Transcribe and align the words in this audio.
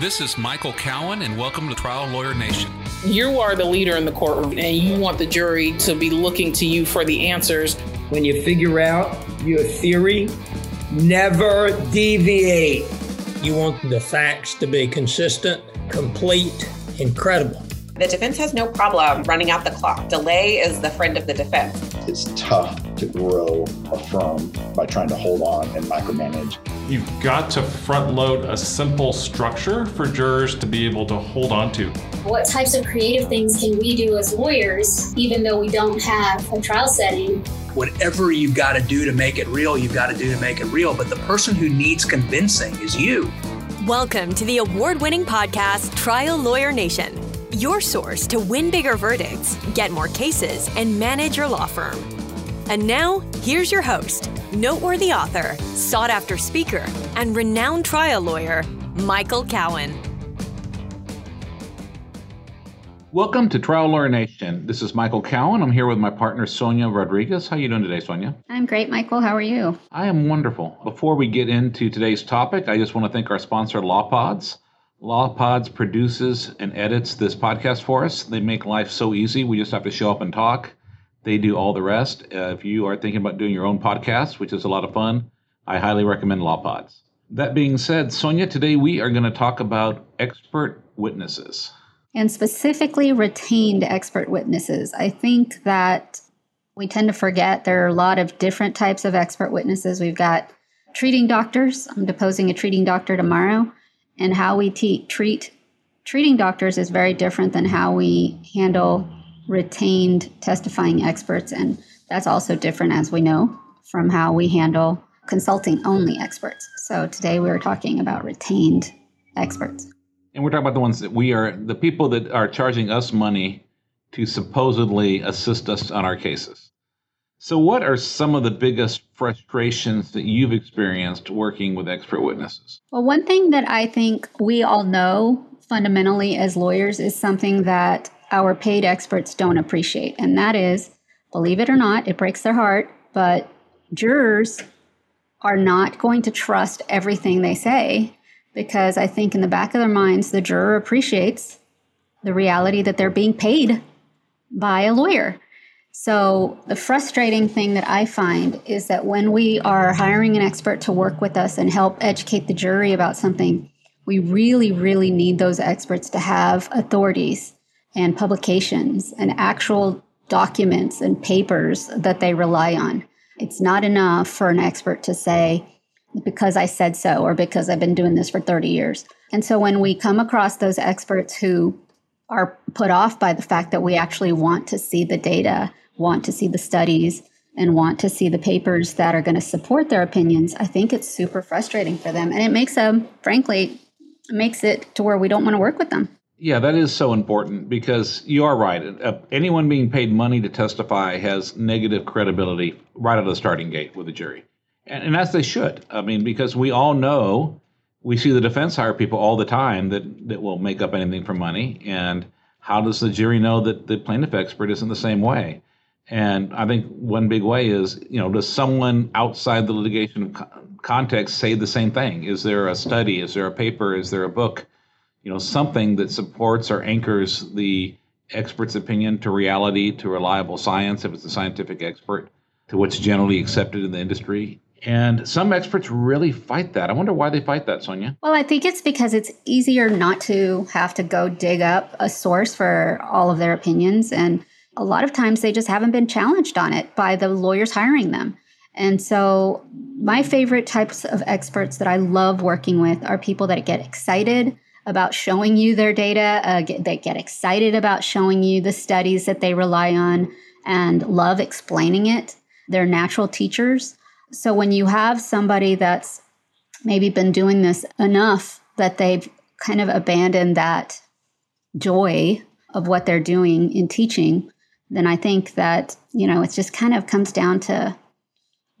This 0.00 0.20
is 0.20 0.38
Michael 0.38 0.72
Cowen, 0.74 1.22
and 1.22 1.36
welcome 1.36 1.68
to 1.68 1.74
Trial 1.74 2.06
Lawyer 2.06 2.32
Nation. 2.32 2.70
You 3.04 3.40
are 3.40 3.56
the 3.56 3.64
leader 3.64 3.96
in 3.96 4.04
the 4.04 4.12
courtroom, 4.12 4.56
and 4.56 4.76
you 4.76 4.96
want 4.96 5.18
the 5.18 5.26
jury 5.26 5.72
to 5.78 5.96
be 5.96 6.08
looking 6.08 6.52
to 6.52 6.64
you 6.64 6.86
for 6.86 7.04
the 7.04 7.26
answers. 7.26 7.74
When 8.10 8.24
you 8.24 8.40
figure 8.42 8.78
out 8.78 9.18
your 9.42 9.58
theory, 9.58 10.28
never 10.92 11.72
deviate. 11.90 12.86
You 13.42 13.56
want 13.56 13.90
the 13.90 13.98
facts 13.98 14.54
to 14.60 14.68
be 14.68 14.86
consistent, 14.86 15.64
complete, 15.88 16.70
incredible. 17.00 17.60
The 17.96 18.06
defense 18.06 18.38
has 18.38 18.54
no 18.54 18.68
problem 18.68 19.24
running 19.24 19.50
out 19.50 19.64
the 19.64 19.72
clock. 19.72 20.08
Delay 20.08 20.58
is 20.58 20.80
the 20.80 20.90
friend 20.90 21.18
of 21.18 21.26
the 21.26 21.34
defense. 21.34 21.76
It's 22.06 22.26
tough 22.40 22.94
to 22.94 23.06
grow 23.06 23.64
a 23.90 23.98
firm 23.98 24.52
by 24.76 24.86
trying 24.86 25.08
to 25.08 25.16
hold 25.16 25.42
on 25.42 25.66
and 25.76 25.84
micromanage. 25.86 26.56
You've 26.88 27.20
got 27.20 27.50
to 27.50 27.62
front 27.62 28.14
load 28.14 28.46
a 28.46 28.56
simple 28.56 29.12
structure 29.12 29.84
for 29.84 30.06
jurors 30.06 30.58
to 30.58 30.64
be 30.64 30.86
able 30.86 31.04
to 31.06 31.16
hold 31.16 31.52
on 31.52 31.70
to. 31.72 31.90
What 32.24 32.46
types 32.46 32.74
of 32.74 32.86
creative 32.86 33.28
things 33.28 33.60
can 33.60 33.78
we 33.78 33.94
do 33.94 34.16
as 34.16 34.32
lawyers, 34.32 35.14
even 35.14 35.42
though 35.42 35.60
we 35.60 35.68
don't 35.68 36.02
have 36.02 36.50
a 36.50 36.62
trial 36.62 36.88
setting? 36.88 37.44
Whatever 37.74 38.32
you've 38.32 38.54
got 38.54 38.72
to 38.72 38.82
do 38.82 39.04
to 39.04 39.12
make 39.12 39.36
it 39.36 39.46
real, 39.48 39.76
you've 39.76 39.92
got 39.92 40.06
to 40.06 40.16
do 40.16 40.34
to 40.34 40.40
make 40.40 40.60
it 40.60 40.66
real. 40.66 40.94
But 40.94 41.10
the 41.10 41.16
person 41.16 41.54
who 41.54 41.68
needs 41.68 42.06
convincing 42.06 42.74
is 42.80 42.98
you. 42.98 43.30
Welcome 43.86 44.34
to 44.34 44.46
the 44.46 44.56
award 44.58 44.98
winning 45.02 45.26
podcast, 45.26 45.94
Trial 45.94 46.38
Lawyer 46.38 46.72
Nation 46.72 47.28
your 47.58 47.80
source 47.80 48.26
to 48.28 48.38
win 48.38 48.70
bigger 48.70 48.96
verdicts, 48.96 49.56
get 49.74 49.90
more 49.90 50.08
cases, 50.08 50.70
and 50.76 50.98
manage 50.98 51.36
your 51.36 51.48
law 51.48 51.66
firm. 51.66 52.17
And 52.70 52.86
now, 52.86 53.20
here's 53.40 53.72
your 53.72 53.80
host, 53.80 54.30
noteworthy 54.52 55.10
author, 55.10 55.56
sought 55.74 56.10
after 56.10 56.36
speaker, 56.36 56.84
and 57.16 57.34
renowned 57.34 57.86
trial 57.86 58.20
lawyer, 58.20 58.62
Michael 58.94 59.42
Cowen. 59.42 59.98
Welcome 63.10 63.48
to 63.48 63.58
Trial 63.58 63.88
Lawyer 63.88 64.10
Nation. 64.10 64.66
This 64.66 64.82
is 64.82 64.94
Michael 64.94 65.22
Cowen. 65.22 65.62
I'm 65.62 65.72
here 65.72 65.86
with 65.86 65.96
my 65.96 66.10
partner 66.10 66.44
Sonia 66.44 66.88
Rodriguez. 66.88 67.48
How 67.48 67.56
are 67.56 67.58
you 67.58 67.68
doing 67.68 67.82
today, 67.82 68.00
Sonia? 68.00 68.36
I'm 68.50 68.66
great, 68.66 68.90
Michael. 68.90 69.22
How 69.22 69.34
are 69.34 69.40
you? 69.40 69.78
I 69.90 70.06
am 70.06 70.28
wonderful. 70.28 70.76
Before 70.84 71.14
we 71.14 71.26
get 71.26 71.48
into 71.48 71.88
today's 71.88 72.22
topic, 72.22 72.68
I 72.68 72.76
just 72.76 72.94
want 72.94 73.06
to 73.06 73.12
thank 73.14 73.30
our 73.30 73.38
sponsor, 73.38 73.80
LawPods. 73.80 74.58
LawPods 75.02 75.72
produces 75.72 76.54
and 76.60 76.76
edits 76.76 77.14
this 77.14 77.34
podcast 77.34 77.80
for 77.84 78.04
us. 78.04 78.24
They 78.24 78.40
make 78.40 78.66
life 78.66 78.90
so 78.90 79.14
easy. 79.14 79.42
We 79.42 79.56
just 79.56 79.72
have 79.72 79.84
to 79.84 79.90
show 79.90 80.10
up 80.10 80.20
and 80.20 80.34
talk. 80.34 80.74
They 81.24 81.38
do 81.38 81.56
all 81.56 81.72
the 81.72 81.82
rest. 81.82 82.24
Uh, 82.32 82.54
if 82.56 82.64
you 82.64 82.86
are 82.86 82.96
thinking 82.96 83.20
about 83.20 83.38
doing 83.38 83.52
your 83.52 83.66
own 83.66 83.78
podcast, 83.78 84.38
which 84.38 84.52
is 84.52 84.64
a 84.64 84.68
lot 84.68 84.84
of 84.84 84.92
fun, 84.92 85.30
I 85.66 85.78
highly 85.78 86.04
recommend 86.04 86.40
LawPods. 86.40 87.00
That 87.30 87.54
being 87.54 87.76
said, 87.76 88.12
Sonia, 88.12 88.46
today 88.46 88.76
we 88.76 89.00
are 89.00 89.10
going 89.10 89.24
to 89.24 89.30
talk 89.30 89.60
about 89.60 90.06
expert 90.18 90.82
witnesses. 90.96 91.70
And 92.14 92.32
specifically 92.32 93.12
retained 93.12 93.84
expert 93.84 94.30
witnesses. 94.30 94.94
I 94.94 95.10
think 95.10 95.62
that 95.64 96.22
we 96.74 96.88
tend 96.88 97.08
to 97.08 97.12
forget 97.12 97.64
there 97.64 97.84
are 97.84 97.88
a 97.88 97.92
lot 97.92 98.18
of 98.18 98.38
different 98.38 98.74
types 98.74 99.04
of 99.04 99.14
expert 99.14 99.52
witnesses. 99.52 100.00
We've 100.00 100.14
got 100.14 100.50
treating 100.94 101.26
doctors. 101.26 101.86
I'm 101.88 102.06
deposing 102.06 102.48
a 102.48 102.54
treating 102.54 102.84
doctor 102.84 103.16
tomorrow 103.16 103.70
and 104.18 104.34
how 104.34 104.56
we 104.56 104.70
te- 104.70 105.06
treat 105.06 105.52
treating 106.04 106.36
doctors 106.38 106.78
is 106.78 106.88
very 106.88 107.12
different 107.12 107.52
than 107.52 107.66
how 107.66 107.92
we 107.92 108.40
handle 108.54 109.06
retained 109.48 110.30
testifying 110.40 111.02
experts 111.02 111.52
and 111.52 111.82
that's 112.08 112.26
also 112.26 112.56
different 112.56 112.92
as 112.92 113.10
we 113.10 113.20
know 113.20 113.58
from 113.90 114.08
how 114.08 114.32
we 114.32 114.48
handle 114.48 115.02
consulting 115.26 115.84
only 115.86 116.16
experts. 116.18 116.68
So 116.84 117.06
today 117.06 117.40
we 117.40 117.50
are 117.50 117.58
talking 117.58 118.00
about 118.00 118.24
retained 118.24 118.92
experts. 119.36 119.86
And 120.34 120.44
we're 120.44 120.50
talking 120.50 120.64
about 120.64 120.74
the 120.74 120.80
ones 120.80 121.00
that 121.00 121.12
we 121.12 121.32
are 121.32 121.56
the 121.56 121.74
people 121.74 122.08
that 122.10 122.30
are 122.30 122.48
charging 122.48 122.90
us 122.90 123.12
money 123.12 123.64
to 124.12 124.24
supposedly 124.26 125.20
assist 125.20 125.68
us 125.68 125.90
on 125.90 126.04
our 126.04 126.16
cases. 126.16 126.70
So, 127.40 127.56
what 127.58 127.82
are 127.82 127.96
some 127.96 128.34
of 128.34 128.42
the 128.42 128.50
biggest 128.50 129.02
frustrations 129.12 130.10
that 130.12 130.24
you've 130.24 130.52
experienced 130.52 131.30
working 131.30 131.74
with 131.74 131.88
expert 131.88 132.20
witnesses? 132.20 132.80
Well, 132.90 133.04
one 133.04 133.24
thing 133.24 133.50
that 133.50 133.68
I 133.68 133.86
think 133.86 134.28
we 134.40 134.62
all 134.62 134.82
know 134.82 135.46
fundamentally 135.68 136.36
as 136.36 136.56
lawyers 136.56 136.98
is 136.98 137.14
something 137.14 137.62
that 137.64 138.10
our 138.30 138.54
paid 138.54 138.84
experts 138.84 139.34
don't 139.34 139.58
appreciate, 139.58 140.14
and 140.18 140.36
that 140.38 140.54
is, 140.54 140.90
believe 141.32 141.60
it 141.60 141.70
or 141.70 141.76
not, 141.76 142.08
it 142.08 142.16
breaks 142.16 142.42
their 142.42 142.54
heart, 142.54 142.90
but 143.12 143.50
jurors 143.94 144.62
are 145.42 145.56
not 145.56 145.98
going 145.98 146.22
to 146.22 146.30
trust 146.30 146.82
everything 146.88 147.42
they 147.42 147.54
say 147.54 148.14
because 148.54 148.96
I 148.96 149.06
think 149.06 149.34
in 149.34 149.40
the 149.40 149.48
back 149.48 149.74
of 149.74 149.80
their 149.80 149.88
minds, 149.88 150.30
the 150.30 150.40
juror 150.40 150.76
appreciates 150.76 151.58
the 152.24 152.34
reality 152.34 152.82
that 152.82 152.96
they're 152.96 153.10
being 153.10 153.32
paid 153.32 153.80
by 154.50 154.82
a 154.82 154.92
lawyer. 154.92 155.38
So, 155.92 156.58
the 156.66 156.76
frustrating 156.76 157.48
thing 157.48 157.74
that 157.74 157.88
I 157.88 158.04
find 158.04 158.60
is 158.66 158.86
that 158.86 159.04
when 159.04 159.32
we 159.32 159.58
are 159.60 159.92
hiring 159.92 160.36
an 160.36 160.42
expert 160.42 160.80
to 160.82 160.92
work 160.92 161.20
with 161.20 161.36
us 161.36 161.58
and 161.58 161.72
help 161.72 161.98
educate 162.00 162.46
the 162.46 162.54
jury 162.54 162.92
about 162.92 163.16
something, 163.16 163.70
we 164.06 164.18
really, 164.18 164.72
really 164.72 165.10
need 165.10 165.38
those 165.38 165.60
experts 165.60 166.10
to 166.10 166.18
have 166.18 166.68
authorities 166.72 167.54
and 167.98 168.16
publications 168.16 169.12
and 169.18 169.34
actual 169.36 170.02
documents 170.28 171.00
and 171.00 171.22
papers 171.22 171.88
that 171.88 172.20
they 172.20 172.32
rely 172.32 172.74
on. 172.74 173.04
It's 173.38 173.60
not 173.60 173.84
enough 173.84 174.28
for 174.28 174.48
an 174.48 174.58
expert 174.58 175.02
to 175.04 175.14
say, 175.14 175.64
because 176.24 176.56
I 176.56 176.66
said 176.66 176.96
so, 176.96 177.22
or 177.22 177.34
because 177.34 177.68
I've 177.68 177.80
been 177.80 177.94
doing 177.94 178.14
this 178.14 178.30
for 178.30 178.40
30 178.40 178.68
years. 178.68 179.04
And 179.32 179.44
so 179.44 179.58
when 179.58 179.80
we 179.80 179.94
come 179.94 180.18
across 180.20 180.56
those 180.56 180.78
experts 180.78 181.36
who 181.36 181.78
are 182.30 182.58
put 182.74 182.90
off 182.90 183.18
by 183.18 183.32
the 183.32 183.42
fact 183.42 183.72
that 183.72 183.82
we 183.82 183.96
actually 183.96 184.32
want 184.32 184.68
to 184.68 184.78
see 184.78 185.04
the 185.04 185.18
data 185.18 185.72
want 185.98 186.24
to 186.24 186.32
see 186.32 186.48
the 186.48 186.58
studies 186.58 187.22
and 187.56 187.74
want 187.74 187.98
to 187.98 188.08
see 188.08 188.28
the 188.28 188.38
papers 188.38 188.94
that 188.94 189.14
are 189.14 189.22
going 189.22 189.34
to 189.34 189.40
support 189.40 189.88
their 189.88 190.02
opinions, 190.02 190.54
I 190.54 190.64
think 190.64 190.92
it's 190.92 191.08
super 191.08 191.42
frustrating 191.42 191.98
for 191.98 192.12
them. 192.12 192.30
And 192.30 192.40
it 192.40 192.52
makes 192.52 192.76
them, 192.76 193.08
frankly, 193.22 193.80
makes 194.30 194.62
it 194.62 194.94
to 194.94 195.02
where 195.02 195.18
we 195.18 195.28
don't 195.28 195.44
want 195.44 195.54
to 195.54 195.58
work 195.58 195.78
with 195.78 195.90
them. 195.90 196.08
Yeah, 196.38 196.60
that 196.60 196.76
is 196.76 196.94
so 196.94 197.12
important 197.12 197.68
because 197.68 198.22
you 198.24 198.44
are 198.44 198.56
right. 198.56 198.82
Uh, 199.02 199.18
anyone 199.32 199.68
being 199.68 199.90
paid 199.90 200.12
money 200.12 200.40
to 200.40 200.48
testify 200.48 201.16
has 201.16 201.56
negative 201.56 202.06
credibility 202.06 202.80
right 202.94 203.14
out 203.14 203.20
of 203.20 203.26
the 203.26 203.34
starting 203.34 203.70
gate 203.70 203.96
with 203.96 204.06
the 204.06 204.12
jury. 204.12 204.44
And, 204.86 205.02
and 205.02 205.16
as 205.16 205.32
they 205.32 205.42
should. 205.42 205.84
I 205.90 206.00
mean, 206.00 206.22
because 206.22 206.54
we 206.54 206.70
all 206.70 206.94
know 206.94 207.60
we 208.02 208.16
see 208.16 208.30
the 208.30 208.40
defense 208.40 208.76
hire 208.76 208.94
people 208.94 209.18
all 209.18 209.36
the 209.36 209.44
time 209.44 209.88
that, 209.88 210.28
that 210.28 210.40
will 210.40 210.58
make 210.58 210.80
up 210.80 210.94
anything 210.94 211.24
for 211.24 211.34
money. 211.34 211.80
And 211.84 212.26
how 212.60 212.80
does 212.82 213.00
the 213.00 213.10
jury 213.10 213.40
know 213.40 213.60
that 213.62 213.88
the 213.88 213.98
plaintiff 213.98 214.34
expert 214.34 214.70
isn't 214.70 214.88
the 214.88 214.96
same 214.96 215.20
way? 215.20 215.62
And 216.08 216.54
I 216.54 216.66
think 216.66 216.86
one 216.86 217.28
big 217.28 217.42
way 217.42 217.68
is, 217.68 218.00
you 218.08 218.20
know, 218.20 218.30
does 218.30 218.48
someone 218.48 219.10
outside 219.14 219.66
the 219.66 219.72
litigation 219.72 220.34
context 220.82 221.36
say 221.38 221.54
the 221.54 221.66
same 221.66 221.90
thing? 221.90 222.24
Is 222.24 222.42
there 222.44 222.68
a 222.68 222.74
study? 222.74 223.20
Is 223.20 223.34
there 223.34 223.46
a 223.46 223.52
paper? 223.52 223.94
Is 223.94 224.10
there 224.10 224.24
a 224.24 224.28
book? 224.28 224.66
You 225.22 225.32
know, 225.32 225.38
something 225.38 225.96
that 225.96 226.10
supports 226.10 226.70
or 226.70 226.82
anchors 226.82 227.50
the 227.52 227.94
expert's 228.30 228.74
opinion 228.74 229.18
to 229.18 229.30
reality, 229.30 229.92
to 229.92 230.08
reliable 230.08 230.58
science, 230.58 231.04
if 231.04 231.12
it's 231.12 231.24
a 231.24 231.30
scientific 231.30 231.82
expert, 231.82 232.28
to 232.68 232.76
what's 232.76 232.98
generally 232.98 233.38
accepted 233.38 233.84
in 233.84 233.90
the 233.90 233.98
industry. 233.98 234.60
And 234.84 235.26
some 235.26 235.52
experts 235.52 235.90
really 235.90 236.30
fight 236.30 236.74
that. 236.74 236.88
I 236.88 236.92
wonder 236.92 237.12
why 237.12 237.30
they 237.30 237.40
fight 237.40 237.66
that, 237.66 237.82
Sonia. 237.82 238.16
Well, 238.22 238.34
I 238.34 238.42
think 238.42 238.64
it's 238.64 238.80
because 238.80 239.12
it's 239.12 239.32
easier 239.44 239.90
not 239.90 240.20
to 240.22 240.68
have 240.72 240.94
to 240.94 241.02
go 241.02 241.28
dig 241.28 241.60
up 241.60 241.96
a 241.98 242.08
source 242.08 242.54
for 242.54 243.00
all 243.02 243.30
of 243.30 243.38
their 243.38 243.52
opinions. 243.52 244.12
And 244.12 244.44
a 244.76 244.84
lot 244.84 245.02
of 245.02 245.12
times 245.12 245.40
they 245.40 245.50
just 245.50 245.66
haven't 245.66 245.90
been 245.90 246.06
challenged 246.06 246.56
on 246.56 246.72
it 246.72 246.94
by 246.94 247.16
the 247.16 247.28
lawyers 247.28 247.72
hiring 247.72 248.12
them. 248.12 248.36
And 248.74 249.02
so, 249.02 249.66
my 250.00 250.22
favorite 250.22 250.68
types 250.68 251.04
of 251.04 251.20
experts 251.26 251.78
that 251.78 251.88
I 251.88 251.96
love 251.96 252.42
working 252.42 252.80
with 252.80 253.04
are 253.04 253.18
people 253.18 253.48
that 253.48 253.66
get 253.66 253.84
excited 253.84 254.56
about 254.88 255.12
showing 255.12 255.58
you 255.58 255.76
their 255.76 255.92
data, 255.92 256.40
uh, 256.42 256.62
get, 256.62 256.82
they 256.82 256.96
get 256.96 257.18
excited 257.18 257.74
about 257.74 258.02
showing 258.02 258.42
you 258.42 258.62
the 258.62 258.72
studies 258.72 259.26
that 259.26 259.40
they 259.40 259.52
rely 259.52 259.92
on 259.92 260.34
and 260.64 261.06
love 261.06 261.40
explaining 261.40 262.06
it. 262.06 262.36
They're 262.68 262.86
natural 262.86 263.28
teachers. 263.28 263.96
So, 264.32 264.54
when 264.54 264.72
you 264.72 264.86
have 264.86 265.20
somebody 265.20 265.74
that's 265.74 266.22
maybe 266.84 267.10
been 267.10 267.32
doing 267.32 267.60
this 267.60 267.84
enough 267.98 268.60
that 268.78 268.96
they've 268.96 269.28
kind 269.64 269.80
of 269.80 269.90
abandoned 269.90 270.56
that 270.56 271.00
joy 271.76 272.42
of 272.72 272.88
what 272.88 273.04
they're 273.04 273.20
doing 273.20 273.72
in 273.74 273.88
teaching, 273.88 274.50
then 274.88 275.06
I 275.06 275.16
think 275.16 275.54
that, 275.54 275.96
you 276.12 276.26
know, 276.26 276.42
it 276.42 276.50
just 276.50 276.72
kind 276.72 276.94
of 276.94 277.06
comes 277.06 277.30
down 277.30 277.60
to 277.60 277.96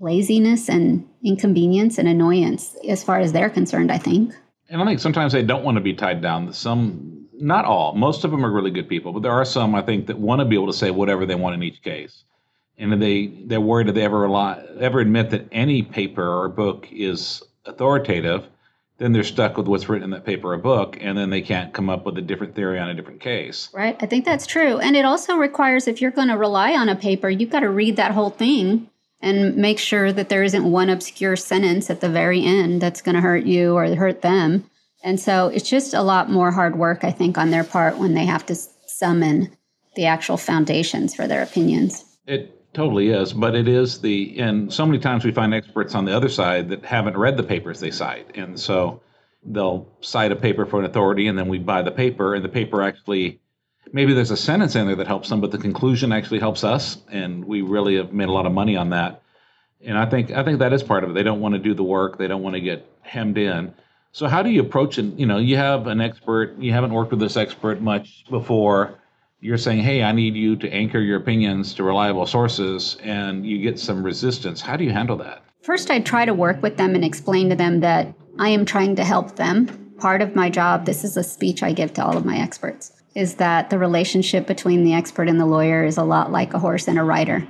laziness 0.00 0.70
and 0.70 1.06
inconvenience 1.22 1.98
and 1.98 2.08
annoyance 2.08 2.76
as 2.88 3.04
far 3.04 3.18
as 3.18 3.32
they're 3.32 3.50
concerned, 3.50 3.92
I 3.92 3.98
think. 3.98 4.34
And 4.68 4.82
I 4.82 4.84
think 4.84 5.00
sometimes 5.00 5.32
they 5.32 5.42
don't 5.42 5.64
want 5.64 5.76
to 5.76 5.80
be 5.80 5.94
tied 5.94 6.20
down. 6.20 6.52
Some, 6.52 7.26
not 7.32 7.64
all, 7.64 7.94
most 7.94 8.24
of 8.24 8.30
them 8.30 8.44
are 8.44 8.50
really 8.50 8.70
good 8.70 8.88
people, 8.88 9.12
but 9.12 9.22
there 9.22 9.32
are 9.32 9.44
some 9.44 9.74
I 9.74 9.82
think 9.82 10.06
that 10.06 10.18
want 10.18 10.40
to 10.40 10.44
be 10.44 10.56
able 10.56 10.66
to 10.66 10.72
say 10.72 10.90
whatever 10.90 11.24
they 11.24 11.34
want 11.34 11.54
in 11.54 11.62
each 11.62 11.82
case. 11.82 12.24
And 12.76 13.02
they 13.02 13.26
they're 13.46 13.60
worried 13.60 13.88
that 13.88 13.94
they 13.94 14.04
ever 14.04 14.20
rely, 14.20 14.62
ever 14.78 15.00
admit 15.00 15.30
that 15.30 15.48
any 15.50 15.82
paper 15.82 16.24
or 16.24 16.48
book 16.48 16.86
is 16.92 17.42
authoritative, 17.66 18.46
then 18.98 19.12
they're 19.12 19.24
stuck 19.24 19.56
with 19.56 19.66
what's 19.66 19.88
written 19.88 20.04
in 20.04 20.10
that 20.10 20.24
paper 20.24 20.52
or 20.52 20.58
book, 20.58 20.96
and 21.00 21.16
then 21.16 21.30
they 21.30 21.40
can't 21.40 21.72
come 21.72 21.88
up 21.88 22.04
with 22.04 22.18
a 22.18 22.22
different 22.22 22.54
theory 22.54 22.78
on 22.78 22.88
a 22.88 22.94
different 22.94 23.20
case. 23.20 23.68
Right. 23.72 23.96
I 24.00 24.06
think 24.06 24.24
that's 24.24 24.46
true. 24.46 24.78
And 24.78 24.96
it 24.96 25.04
also 25.04 25.36
requires, 25.36 25.88
if 25.88 26.00
you're 26.00 26.10
going 26.10 26.28
to 26.28 26.36
rely 26.36 26.72
on 26.72 26.88
a 26.88 26.96
paper, 26.96 27.28
you've 27.30 27.50
got 27.50 27.60
to 27.60 27.70
read 27.70 27.96
that 27.96 28.12
whole 28.12 28.30
thing 28.30 28.90
and 29.20 29.56
make 29.56 29.78
sure 29.78 30.12
that 30.12 30.28
there 30.28 30.42
isn't 30.42 30.70
one 30.70 30.88
obscure 30.88 31.36
sentence 31.36 31.90
at 31.90 32.00
the 32.00 32.08
very 32.08 32.44
end 32.44 32.80
that's 32.80 33.02
going 33.02 33.14
to 33.14 33.20
hurt 33.20 33.44
you 33.44 33.74
or 33.74 33.94
hurt 33.94 34.22
them. 34.22 34.68
And 35.02 35.18
so 35.20 35.48
it's 35.48 35.68
just 35.68 35.94
a 35.94 36.02
lot 36.02 36.30
more 36.30 36.50
hard 36.50 36.76
work, 36.76 37.04
I 37.04 37.10
think, 37.10 37.38
on 37.38 37.50
their 37.50 37.64
part 37.64 37.98
when 37.98 38.14
they 38.14 38.26
have 38.26 38.46
to 38.46 38.54
summon 38.86 39.56
the 39.96 40.06
actual 40.06 40.36
foundations 40.36 41.14
for 41.14 41.26
their 41.26 41.42
opinions. 41.42 42.04
It 42.26 42.72
totally 42.74 43.10
is, 43.10 43.32
but 43.32 43.54
it 43.54 43.68
is 43.68 44.00
the, 44.00 44.38
and 44.38 44.72
so 44.72 44.86
many 44.86 44.98
times 44.98 45.24
we 45.24 45.32
find 45.32 45.54
experts 45.54 45.94
on 45.94 46.04
the 46.04 46.14
other 46.14 46.28
side 46.28 46.68
that 46.68 46.84
haven't 46.84 47.16
read 47.16 47.36
the 47.36 47.42
papers 47.42 47.80
they 47.80 47.90
cite. 47.90 48.36
And 48.36 48.58
so 48.58 49.00
they'll 49.44 49.88
cite 50.00 50.32
a 50.32 50.36
paper 50.36 50.66
for 50.66 50.78
an 50.78 50.84
authority 50.84 51.26
and 51.26 51.38
then 51.38 51.48
we 51.48 51.58
buy 51.58 51.82
the 51.82 51.90
paper 51.90 52.34
and 52.34 52.44
the 52.44 52.48
paper 52.48 52.82
actually 52.82 53.40
maybe 53.92 54.12
there's 54.12 54.30
a 54.30 54.36
sentence 54.36 54.74
in 54.74 54.86
there 54.86 54.96
that 54.96 55.06
helps 55.06 55.28
them 55.28 55.40
but 55.40 55.50
the 55.50 55.58
conclusion 55.58 56.12
actually 56.12 56.40
helps 56.40 56.64
us 56.64 56.98
and 57.10 57.44
we 57.44 57.62
really 57.62 57.96
have 57.96 58.12
made 58.12 58.28
a 58.28 58.32
lot 58.32 58.46
of 58.46 58.52
money 58.52 58.76
on 58.76 58.90
that. 58.90 59.22
And 59.80 59.96
i 59.96 60.06
think 60.06 60.30
i 60.32 60.42
think 60.42 60.58
that 60.58 60.72
is 60.72 60.82
part 60.82 61.04
of 61.04 61.10
it. 61.10 61.12
They 61.14 61.22
don't 61.22 61.40
want 61.40 61.54
to 61.54 61.60
do 61.60 61.74
the 61.74 61.84
work. 61.84 62.18
They 62.18 62.28
don't 62.28 62.42
want 62.42 62.54
to 62.54 62.60
get 62.60 62.86
hemmed 63.02 63.38
in. 63.38 63.74
So 64.12 64.26
how 64.26 64.42
do 64.42 64.50
you 64.50 64.60
approach 64.60 64.98
it? 64.98 65.04
You 65.18 65.26
know 65.26 65.38
you 65.38 65.56
have 65.56 65.86
an 65.86 66.00
expert. 66.00 66.58
You 66.58 66.72
haven't 66.72 66.92
worked 66.92 67.10
with 67.10 67.20
this 67.20 67.36
expert 67.36 67.80
much 67.80 68.24
before. 68.30 68.98
You're 69.40 69.58
saying, 69.58 69.82
hey, 69.84 70.02
I 70.02 70.10
need 70.10 70.34
you 70.34 70.56
to 70.56 70.68
anchor 70.68 70.98
your 70.98 71.16
opinions 71.16 71.72
to 71.74 71.84
reliable 71.84 72.26
sources, 72.26 72.96
and 73.04 73.46
you 73.46 73.62
get 73.62 73.78
some 73.78 74.02
resistance. 74.02 74.60
How 74.60 74.76
do 74.76 74.82
you 74.82 74.90
handle 74.90 75.16
that? 75.18 75.44
First, 75.62 75.92
I 75.92 76.00
try 76.00 76.24
to 76.24 76.34
work 76.34 76.60
with 76.60 76.76
them 76.76 76.96
and 76.96 77.04
explain 77.04 77.48
to 77.50 77.54
them 77.54 77.78
that 77.80 78.12
I 78.40 78.48
am 78.48 78.64
trying 78.64 78.96
to 78.96 79.04
help 79.04 79.36
them. 79.36 79.66
Part 79.98 80.22
of 80.22 80.34
my 80.34 80.50
job, 80.50 80.86
this 80.86 81.04
is 81.04 81.16
a 81.16 81.22
speech 81.22 81.62
I 81.62 81.72
give 81.72 81.92
to 81.94 82.04
all 82.04 82.16
of 82.16 82.24
my 82.24 82.38
experts, 82.38 82.92
is 83.18 83.34
that 83.34 83.68
the 83.68 83.78
relationship 83.78 84.46
between 84.46 84.84
the 84.84 84.94
expert 84.94 85.28
and 85.28 85.40
the 85.40 85.46
lawyer 85.46 85.84
is 85.84 85.98
a 85.98 86.04
lot 86.04 86.30
like 86.30 86.54
a 86.54 86.58
horse 86.60 86.86
and 86.86 87.00
a 87.00 87.02
rider. 87.02 87.44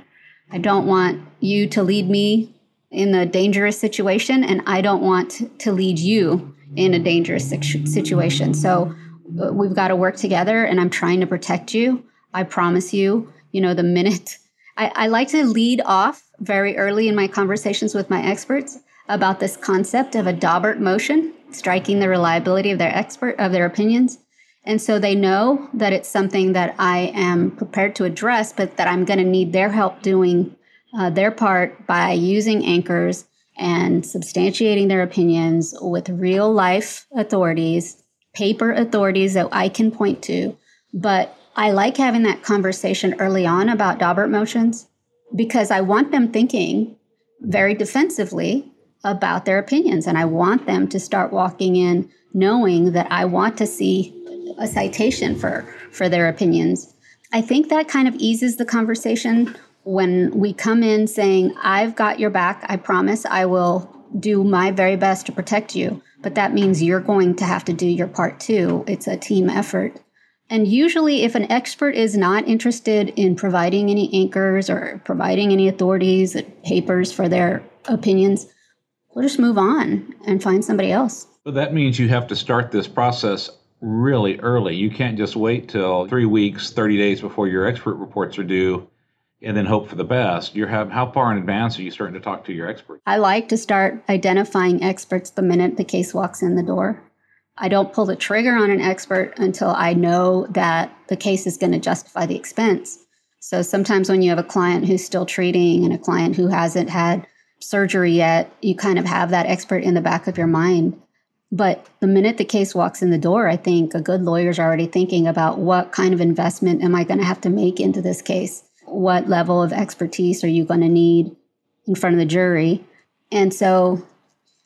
I 0.51 0.57
don't 0.57 0.87
want 0.87 1.21
you 1.41 1.67
to 1.67 1.83
lead 1.83 2.09
me 2.09 2.55
in 2.89 3.13
a 3.13 3.23
dangerous 3.23 3.79
situation, 3.79 4.43
and 4.43 4.63
I 4.65 4.81
don't 4.81 5.03
want 5.03 5.59
to 5.59 5.71
lead 5.71 5.99
you 5.99 6.55
in 6.75 6.95
a 6.95 6.99
dangerous 6.99 7.47
situation. 7.47 8.55
So 8.55 8.95
uh, 9.39 9.53
we've 9.53 9.75
got 9.75 9.89
to 9.89 9.95
work 9.95 10.15
together 10.15 10.63
and 10.63 10.81
I'm 10.81 10.89
trying 10.89 11.19
to 11.19 11.27
protect 11.27 11.75
you. 11.75 12.03
I 12.33 12.43
promise 12.43 12.91
you, 12.91 13.31
you 13.51 13.61
know, 13.61 13.75
the 13.75 13.83
minute 13.83 14.37
I, 14.77 14.91
I 14.95 15.07
like 15.07 15.27
to 15.29 15.45
lead 15.45 15.81
off 15.85 16.23
very 16.39 16.77
early 16.77 17.07
in 17.09 17.15
my 17.15 17.27
conversations 17.27 17.93
with 17.93 18.09
my 18.09 18.23
experts 18.23 18.79
about 19.07 19.39
this 19.39 19.55
concept 19.55 20.15
of 20.15 20.25
a 20.25 20.33
Daubert 20.33 20.79
motion, 20.79 21.33
striking 21.51 21.99
the 21.99 22.09
reliability 22.09 22.71
of 22.71 22.79
their 22.79 22.95
expert 22.95 23.35
of 23.37 23.51
their 23.51 23.65
opinions. 23.65 24.17
And 24.65 24.81
so 24.81 24.99
they 24.99 25.15
know 25.15 25.69
that 25.73 25.93
it's 25.93 26.09
something 26.09 26.53
that 26.53 26.75
I 26.77 27.11
am 27.15 27.51
prepared 27.51 27.95
to 27.95 28.03
address, 28.03 28.53
but 28.53 28.77
that 28.77 28.87
I'm 28.87 29.05
going 29.05 29.19
to 29.19 29.25
need 29.25 29.53
their 29.53 29.69
help 29.69 30.01
doing 30.01 30.55
uh, 30.97 31.09
their 31.09 31.31
part 31.31 31.87
by 31.87 32.11
using 32.11 32.65
anchors 32.65 33.25
and 33.57 34.03
substantiating 34.03 34.87
their 34.87 35.01
opinions 35.01 35.73
with 35.81 36.09
real 36.09 36.51
life 36.51 37.07
authorities 37.15 38.03
paper 38.33 38.71
authorities 38.71 39.33
that 39.33 39.49
I 39.51 39.69
can 39.69 39.91
point 39.91 40.21
to. 40.23 40.55
But 40.93 41.35
I 41.55 41.71
like 41.71 41.97
having 41.97 42.23
that 42.23 42.43
conversation 42.43 43.19
early 43.19 43.45
on 43.45 43.69
about 43.69 43.99
Daubert 43.99 44.29
motions 44.29 44.87
because 45.35 45.71
I 45.71 45.81
want 45.81 46.11
them 46.11 46.31
thinking 46.31 46.95
very 47.41 47.73
defensively 47.73 48.71
about 49.03 49.45
their 49.45 49.59
opinions. 49.59 50.07
And 50.07 50.17
I 50.17 50.25
want 50.25 50.65
them 50.65 50.87
to 50.89 50.99
start 50.99 51.33
walking 51.33 51.75
in 51.75 52.09
knowing 52.33 52.91
that 52.93 53.11
I 53.11 53.25
want 53.25 53.57
to 53.57 53.65
see 53.65 54.18
a 54.59 54.67
citation 54.67 55.37
for, 55.37 55.63
for 55.91 56.09
their 56.09 56.27
opinions. 56.27 56.93
I 57.33 57.41
think 57.41 57.69
that 57.69 57.87
kind 57.87 58.07
of 58.07 58.15
eases 58.15 58.57
the 58.57 58.65
conversation 58.65 59.55
when 59.83 60.31
we 60.31 60.53
come 60.53 60.83
in 60.83 61.07
saying, 61.07 61.55
I've 61.63 61.95
got 61.95 62.19
your 62.19 62.29
back. 62.29 62.65
I 62.67 62.77
promise 62.77 63.25
I 63.25 63.45
will 63.45 63.95
do 64.19 64.43
my 64.43 64.71
very 64.71 64.95
best 64.95 65.25
to 65.27 65.31
protect 65.31 65.75
you 65.75 66.01
but 66.21 66.35
that 66.35 66.53
means 66.53 66.83
you're 66.83 66.99
going 66.99 67.35
to 67.35 67.45
have 67.45 67.65
to 67.65 67.73
do 67.73 67.87
your 67.87 68.07
part 68.07 68.39
too. 68.39 68.83
It's 68.87 69.07
a 69.07 69.17
team 69.17 69.49
effort. 69.49 69.99
And 70.49 70.67
usually, 70.67 71.23
if 71.23 71.35
an 71.35 71.49
expert 71.51 71.93
is 71.93 72.17
not 72.17 72.47
interested 72.47 73.09
in 73.09 73.35
providing 73.35 73.89
any 73.89 74.11
anchors 74.13 74.69
or 74.69 74.99
providing 75.05 75.51
any 75.51 75.67
authorities, 75.67 76.35
uh, 76.35 76.41
papers 76.65 77.11
for 77.11 77.29
their 77.29 77.63
opinions, 77.85 78.47
we'll 79.13 79.23
just 79.23 79.37
move 79.37 79.59
on 79.59 80.13
and 80.25 80.41
find 80.41 80.65
somebody 80.65 80.91
else. 80.91 81.27
But 81.43 81.53
that 81.53 81.73
means 81.73 81.99
you 81.99 82.09
have 82.09 82.27
to 82.27 82.35
start 82.35 82.71
this 82.71 82.87
process 82.87 83.51
really 83.81 84.39
early. 84.39 84.75
You 84.75 84.89
can't 84.89 85.17
just 85.17 85.35
wait 85.35 85.69
till 85.69 86.07
three 86.07 86.25
weeks, 86.25 86.71
30 86.71 86.97
days 86.97 87.21
before 87.21 87.47
your 87.47 87.65
expert 87.65 87.95
reports 87.95 88.37
are 88.37 88.43
due 88.43 88.89
and 89.41 89.55
then 89.55 89.65
hope 89.65 89.87
for 89.87 89.95
the 89.95 90.03
best. 90.03 90.55
You're 90.55 90.67
have 90.67 90.89
how 90.89 91.11
far 91.11 91.31
in 91.31 91.37
advance 91.37 91.79
are 91.79 91.81
you 91.81 91.91
starting 91.91 92.15
to 92.15 92.19
talk 92.19 92.45
to 92.45 92.53
your 92.53 92.67
experts? 92.67 93.01
I 93.05 93.17
like 93.17 93.47
to 93.49 93.57
start 93.57 94.03
identifying 94.09 94.83
experts 94.83 95.29
the 95.29 95.41
minute 95.41 95.77
the 95.77 95.83
case 95.83 96.13
walks 96.13 96.41
in 96.41 96.55
the 96.55 96.63
door. 96.63 97.01
I 97.57 97.67
don't 97.67 97.91
pull 97.93 98.05
the 98.05 98.15
trigger 98.15 98.55
on 98.55 98.71
an 98.71 98.81
expert 98.81 99.33
until 99.37 99.69
I 99.69 99.93
know 99.93 100.47
that 100.51 100.93
the 101.07 101.17
case 101.17 101.45
is 101.45 101.57
going 101.57 101.73
to 101.73 101.79
justify 101.79 102.25
the 102.25 102.35
expense. 102.35 102.97
So 103.41 103.61
sometimes 103.61 104.09
when 104.09 104.21
you 104.21 104.29
have 104.29 104.39
a 104.39 104.43
client 104.43 104.85
who's 104.85 105.03
still 105.03 105.25
treating 105.25 105.83
and 105.83 105.93
a 105.93 105.97
client 105.97 106.35
who 106.35 106.47
hasn't 106.47 106.89
had 106.89 107.25
surgery 107.59 108.11
yet, 108.11 108.51
you 108.61 108.75
kind 108.75 108.99
of 108.99 109.05
have 109.05 109.31
that 109.31 109.45
expert 109.45 109.83
in 109.83 109.93
the 109.93 110.01
back 110.01 110.27
of 110.27 110.37
your 110.37 110.47
mind. 110.47 111.01
But 111.51 111.85
the 111.99 112.07
minute 112.07 112.37
the 112.37 112.45
case 112.45 112.75
walks 112.75 113.01
in 113.01 113.09
the 113.09 113.17
door, 113.17 113.47
I 113.47 113.57
think 113.57 113.93
a 113.93 114.01
good 114.01 114.21
lawyer 114.21 114.49
is 114.49 114.59
already 114.59 114.85
thinking 114.85 115.27
about 115.27 115.57
what 115.57 115.91
kind 115.91 116.13
of 116.13 116.21
investment 116.21 116.83
am 116.83 116.93
I 116.93 117.03
going 117.03 117.19
to 117.19 117.25
have 117.25 117.41
to 117.41 117.49
make 117.49 117.79
into 117.79 118.01
this 118.01 118.21
case? 118.21 118.63
what 118.91 119.29
level 119.29 119.61
of 119.61 119.71
expertise 119.71 120.43
are 120.43 120.49
you 120.49 120.65
going 120.65 120.81
to 120.81 120.89
need 120.89 121.35
in 121.87 121.95
front 121.95 122.15
of 122.15 122.19
the 122.19 122.25
jury. 122.25 122.83
And 123.31 123.53
so 123.53 124.05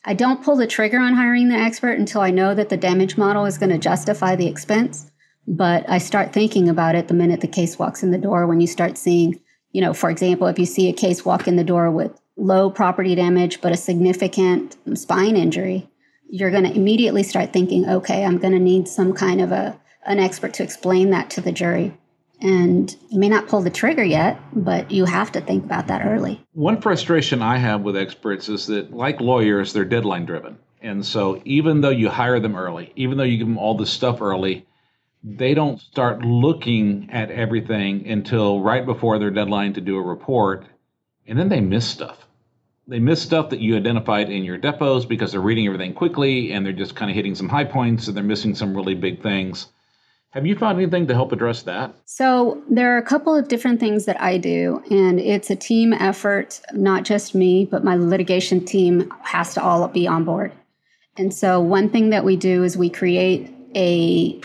I 0.06 0.14
don't 0.14 0.44
pull 0.44 0.56
the 0.56 0.68
trigger 0.68 1.00
on 1.00 1.14
hiring 1.14 1.50
the 1.50 1.56
expert 1.56 2.00
until 2.00 2.22
I 2.22 2.32
know 2.32 2.56
that 2.56 2.70
the 2.70 2.78
damage 2.78 3.18
model 3.18 3.46
is 3.46 3.58
going 3.58 3.72
to 3.72 3.78
justify 3.78 4.36
the 4.36 4.48
expense. 4.48 5.10
But 5.46 5.90
I 5.90 5.98
start 5.98 6.32
thinking 6.32 6.70
about 6.70 6.96
it 6.96 7.10
the 7.10 7.14
minute 7.14 7.42
the 7.42 7.48
case 7.48 7.78
walks 7.78 8.02
in 8.02 8.12
the 8.12 8.18
door. 8.18 8.48
When 8.48 8.62
you 8.62 8.68
start 8.68 8.98
seeing, 8.98 9.40
you 9.72 9.82
know, 9.82 9.94
for 9.94 10.10
example, 10.10 10.48
if 10.48 10.58
you 10.58 10.66
see 10.66 10.88
a 10.88 10.94
case 10.94 11.26
walk 11.26 11.48
in 11.48 11.58
the 11.58 11.64
door 11.64 11.92
with 11.92 12.18
low 12.38 12.70
property 12.70 13.14
damage 13.14 13.62
but 13.62 13.74
a 13.74 13.78
significant 13.78 14.78
spine 14.98 15.36
injury, 15.36 15.90
you're 16.34 16.50
going 16.50 16.64
to 16.64 16.76
immediately 16.76 17.22
start 17.22 17.54
thinking, 17.54 17.88
okay, 17.88 18.26
I'm 18.26 18.40
going 18.40 18.54
to 18.54 18.60
need 18.60 18.88
some 18.88 19.14
kind 19.14 19.40
of 19.40 19.52
a 19.52 19.80
an 20.08 20.20
expert 20.20 20.56
to 20.56 20.64
explain 20.64 21.12
that 21.12 21.30
to 21.30 21.42
the 21.42 21.52
jury. 21.52 21.96
And 22.42 22.94
you 23.10 23.20
may 23.20 23.30
not 23.30 23.48
pull 23.48 23.62
the 23.62 23.70
trigger 23.70 24.04
yet, 24.04 24.42
but 24.52 24.90
you 24.90 25.06
have 25.06 25.32
to 25.34 25.42
think 25.42 25.64
about 25.64 25.88
that 25.88 26.04
early. 26.04 26.44
One 26.54 26.82
frustration 26.82 27.44
I 27.44 27.58
have 27.58 27.84
with 27.84 27.96
experts 27.96 28.50
is 28.50 28.66
that, 28.66 28.92
like 28.92 29.22
lawyers, 29.22 29.74
they're 29.74 29.86
deadline 29.86 30.26
driven. 30.26 30.58
And 30.82 31.06
so, 31.06 31.40
even 31.46 31.82
though 31.82 31.92
you 31.92 32.10
hire 32.10 32.40
them 32.40 32.56
early, 32.56 32.92
even 32.96 33.18
though 33.20 33.24
you 33.24 33.38
give 33.38 33.48
them 33.48 33.60
all 33.60 33.78
this 33.78 33.92
stuff 33.92 34.20
early, 34.20 34.66
they 35.24 35.54
don't 35.54 35.80
start 35.80 36.26
looking 36.26 37.10
at 37.12 37.30
everything 37.30 38.08
until 38.08 38.60
right 38.60 38.86
before 38.86 39.20
their 39.20 39.32
deadline 39.32 39.74
to 39.74 39.82
do 39.82 39.98
a 39.98 40.02
report. 40.02 40.66
And 41.28 41.38
then 41.38 41.50
they 41.50 41.62
miss 41.62 41.88
stuff. 41.88 42.23
They 42.88 43.00
miss 43.00 43.22
stuff 43.22 43.50
that 43.50 43.60
you 43.60 43.78
identified 43.78 44.30
in 44.30 44.44
your 44.44 44.60
depos 44.60 45.08
because 45.08 45.32
they're 45.32 45.42
reading 45.42 45.66
everything 45.68 45.94
quickly 45.94 46.52
and 46.52 46.66
they're 46.66 46.74
just 46.74 46.96
kind 46.96 47.10
of 47.10 47.16
hitting 47.16 47.34
some 47.34 47.48
high 47.48 47.64
points 47.64 48.08
and 48.08 48.18
they're 48.18 48.24
missing 48.24 48.56
some 48.56 48.76
really 48.76 48.96
big 48.96 49.22
things. 49.24 49.68
Have 50.32 50.48
you 50.48 50.58
found 50.58 50.80
anything 50.80 51.06
to 51.08 51.14
help 51.14 51.32
address 51.32 51.62
that? 51.64 51.96
So, 52.06 52.64
there 52.68 52.96
are 52.96 52.98
a 52.98 53.04
couple 53.04 53.36
of 53.36 53.48
different 53.48 53.80
things 53.80 54.06
that 54.06 54.20
I 54.20 54.40
do, 54.40 54.82
and 54.90 55.20
it's 55.20 55.52
a 55.52 55.56
team 55.56 55.94
effort, 55.94 56.60
not 56.74 57.04
just 57.04 57.36
me, 57.36 57.66
but 57.66 57.84
my 57.84 57.96
litigation 57.96 58.66
team 58.66 59.14
has 59.22 59.54
to 59.54 59.62
all 59.62 59.88
be 59.90 60.08
on 60.08 60.24
board. 60.24 60.52
And 61.18 61.32
so, 61.32 61.62
one 61.62 61.88
thing 61.88 62.10
that 62.10 62.26
we 62.26 62.36
do 62.36 62.64
is 62.64 62.76
we 62.76 62.90
create 62.90 63.54
a 63.76 64.42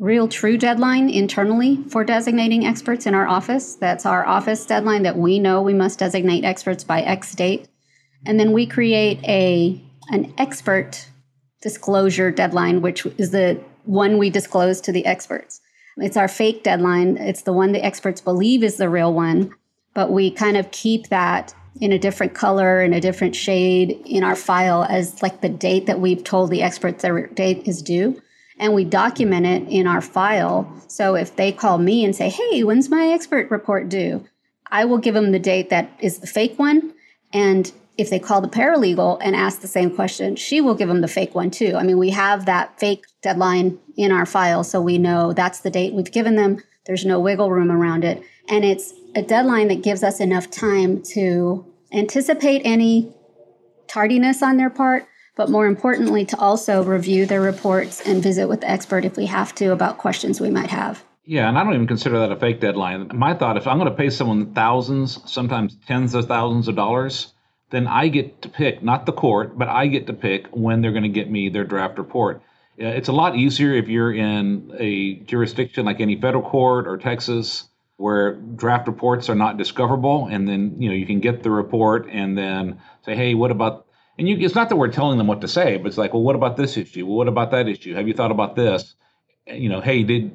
real 0.00 0.26
true 0.26 0.58
deadline 0.58 1.08
internally 1.08 1.76
for 1.88 2.02
designating 2.02 2.66
experts 2.66 3.06
in 3.06 3.14
our 3.14 3.28
office. 3.28 3.76
That's 3.76 4.06
our 4.06 4.26
office 4.26 4.66
deadline 4.66 5.04
that 5.04 5.16
we 5.16 5.38
know 5.38 5.62
we 5.62 5.74
must 5.74 6.00
designate 6.00 6.44
experts 6.44 6.82
by 6.82 7.02
X 7.02 7.36
date. 7.36 7.68
And 8.26 8.38
then 8.38 8.52
we 8.52 8.66
create 8.66 9.22
a 9.24 9.80
an 10.08 10.32
expert 10.38 11.06
disclosure 11.62 12.30
deadline, 12.30 12.82
which 12.82 13.06
is 13.18 13.30
the 13.30 13.60
one 13.84 14.18
we 14.18 14.30
disclose 14.30 14.80
to 14.82 14.92
the 14.92 15.06
experts. 15.06 15.60
It's 15.96 16.16
our 16.16 16.28
fake 16.28 16.62
deadline. 16.62 17.16
It's 17.16 17.42
the 17.42 17.52
one 17.52 17.72
the 17.72 17.84
experts 17.84 18.20
believe 18.20 18.62
is 18.62 18.76
the 18.76 18.88
real 18.88 19.12
one, 19.12 19.54
but 19.94 20.10
we 20.10 20.30
kind 20.30 20.56
of 20.56 20.70
keep 20.70 21.08
that 21.08 21.54
in 21.80 21.92
a 21.92 21.98
different 21.98 22.34
color 22.34 22.82
in 22.82 22.92
a 22.92 23.00
different 23.00 23.36
shade 23.36 24.00
in 24.04 24.24
our 24.24 24.34
file 24.34 24.84
as 24.88 25.22
like 25.22 25.40
the 25.40 25.48
date 25.48 25.86
that 25.86 26.00
we've 26.00 26.24
told 26.24 26.50
the 26.50 26.62
experts 26.62 27.02
their 27.02 27.26
date 27.28 27.66
is 27.66 27.82
due 27.82 28.20
and 28.58 28.74
we 28.74 28.84
document 28.84 29.46
it 29.46 29.66
in 29.68 29.86
our 29.86 30.00
file 30.00 30.70
so 30.88 31.14
if 31.14 31.36
they 31.36 31.52
call 31.52 31.78
me 31.78 32.04
and 32.04 32.16
say 32.16 32.28
hey 32.28 32.64
when's 32.64 32.88
my 32.88 33.08
expert 33.08 33.50
report 33.50 33.88
due 33.88 34.24
i 34.70 34.84
will 34.84 34.98
give 34.98 35.14
them 35.14 35.32
the 35.32 35.38
date 35.38 35.70
that 35.70 35.88
is 36.00 36.18
the 36.18 36.26
fake 36.26 36.58
one 36.58 36.92
and 37.32 37.72
if 37.98 38.10
they 38.10 38.18
call 38.18 38.40
the 38.40 38.48
paralegal 38.48 39.18
and 39.20 39.36
ask 39.36 39.60
the 39.60 39.68
same 39.68 39.94
question, 39.94 40.36
she 40.36 40.60
will 40.60 40.74
give 40.74 40.88
them 40.88 41.00
the 41.00 41.08
fake 41.08 41.34
one 41.34 41.50
too. 41.50 41.74
I 41.76 41.82
mean, 41.82 41.98
we 41.98 42.10
have 42.10 42.46
that 42.46 42.78
fake 42.80 43.04
deadline 43.22 43.78
in 43.96 44.12
our 44.12 44.26
file, 44.26 44.64
so 44.64 44.80
we 44.80 44.98
know 44.98 45.32
that's 45.32 45.60
the 45.60 45.70
date 45.70 45.92
we've 45.92 46.10
given 46.10 46.36
them. 46.36 46.62
There's 46.86 47.04
no 47.04 47.20
wiggle 47.20 47.50
room 47.50 47.70
around 47.70 48.04
it. 48.04 48.22
And 48.48 48.64
it's 48.64 48.92
a 49.14 49.22
deadline 49.22 49.68
that 49.68 49.82
gives 49.82 50.02
us 50.02 50.20
enough 50.20 50.50
time 50.50 51.02
to 51.14 51.66
anticipate 51.92 52.62
any 52.64 53.12
tardiness 53.86 54.42
on 54.42 54.56
their 54.56 54.70
part, 54.70 55.06
but 55.36 55.50
more 55.50 55.66
importantly, 55.66 56.24
to 56.24 56.38
also 56.38 56.82
review 56.82 57.26
their 57.26 57.40
reports 57.40 58.00
and 58.06 58.22
visit 58.22 58.48
with 58.48 58.60
the 58.60 58.70
expert 58.70 59.04
if 59.04 59.16
we 59.16 59.26
have 59.26 59.54
to 59.56 59.72
about 59.72 59.98
questions 59.98 60.40
we 60.40 60.50
might 60.50 60.70
have. 60.70 61.04
Yeah, 61.24 61.48
and 61.48 61.58
I 61.58 61.64
don't 61.64 61.74
even 61.74 61.86
consider 61.86 62.18
that 62.20 62.32
a 62.32 62.36
fake 62.36 62.60
deadline. 62.60 63.10
My 63.14 63.34
thought 63.34 63.56
if 63.56 63.66
I'm 63.66 63.78
going 63.78 63.90
to 63.90 63.96
pay 63.96 64.10
someone 64.10 64.54
thousands, 64.54 65.20
sometimes 65.30 65.76
tens 65.86 66.14
of 66.14 66.26
thousands 66.26 66.66
of 66.66 66.76
dollars, 66.76 67.32
then 67.70 67.86
I 67.86 68.08
get 68.08 68.42
to 68.42 68.48
pick, 68.48 68.82
not 68.82 69.06
the 69.06 69.12
court, 69.12 69.56
but 69.56 69.68
I 69.68 69.86
get 69.86 70.06
to 70.08 70.12
pick 70.12 70.48
when 70.48 70.82
they're 70.82 70.92
going 70.92 71.04
to 71.04 71.08
get 71.08 71.30
me 71.30 71.48
their 71.48 71.64
draft 71.64 71.98
report. 71.98 72.42
Uh, 72.80 72.86
it's 72.86 73.08
a 73.08 73.12
lot 73.12 73.36
easier 73.36 73.72
if 73.74 73.88
you're 73.88 74.12
in 74.12 74.74
a 74.78 75.14
jurisdiction 75.14 75.84
like 75.84 76.00
any 76.00 76.20
federal 76.20 76.42
court 76.42 76.86
or 76.86 76.96
Texas 76.96 77.68
where 78.00 78.32
draft 78.32 78.88
reports 78.88 79.28
are 79.28 79.34
not 79.34 79.58
discoverable 79.58 80.26
and 80.30 80.48
then 80.48 80.74
you 80.78 80.88
know 80.88 80.94
you 80.94 81.04
can 81.04 81.20
get 81.20 81.42
the 81.42 81.50
report 81.50 82.08
and 82.10 82.38
then 82.38 82.80
say 83.04 83.14
hey 83.14 83.34
what 83.34 83.50
about 83.50 83.84
and 84.16 84.26
you, 84.26 84.38
it's 84.38 84.54
not 84.54 84.70
that 84.70 84.76
we're 84.76 84.88
telling 84.88 85.18
them 85.18 85.26
what 85.26 85.42
to 85.42 85.48
say 85.48 85.76
but 85.76 85.86
it's 85.86 85.98
like 85.98 86.14
well 86.14 86.22
what 86.22 86.34
about 86.34 86.56
this 86.56 86.78
issue? 86.78 87.06
Well 87.06 87.16
what 87.16 87.28
about 87.28 87.50
that 87.50 87.68
issue? 87.68 87.94
Have 87.94 88.08
you 88.08 88.14
thought 88.14 88.30
about 88.30 88.56
this? 88.56 88.94
You 89.46 89.68
know 89.68 89.82
hey 89.82 90.02
did 90.02 90.34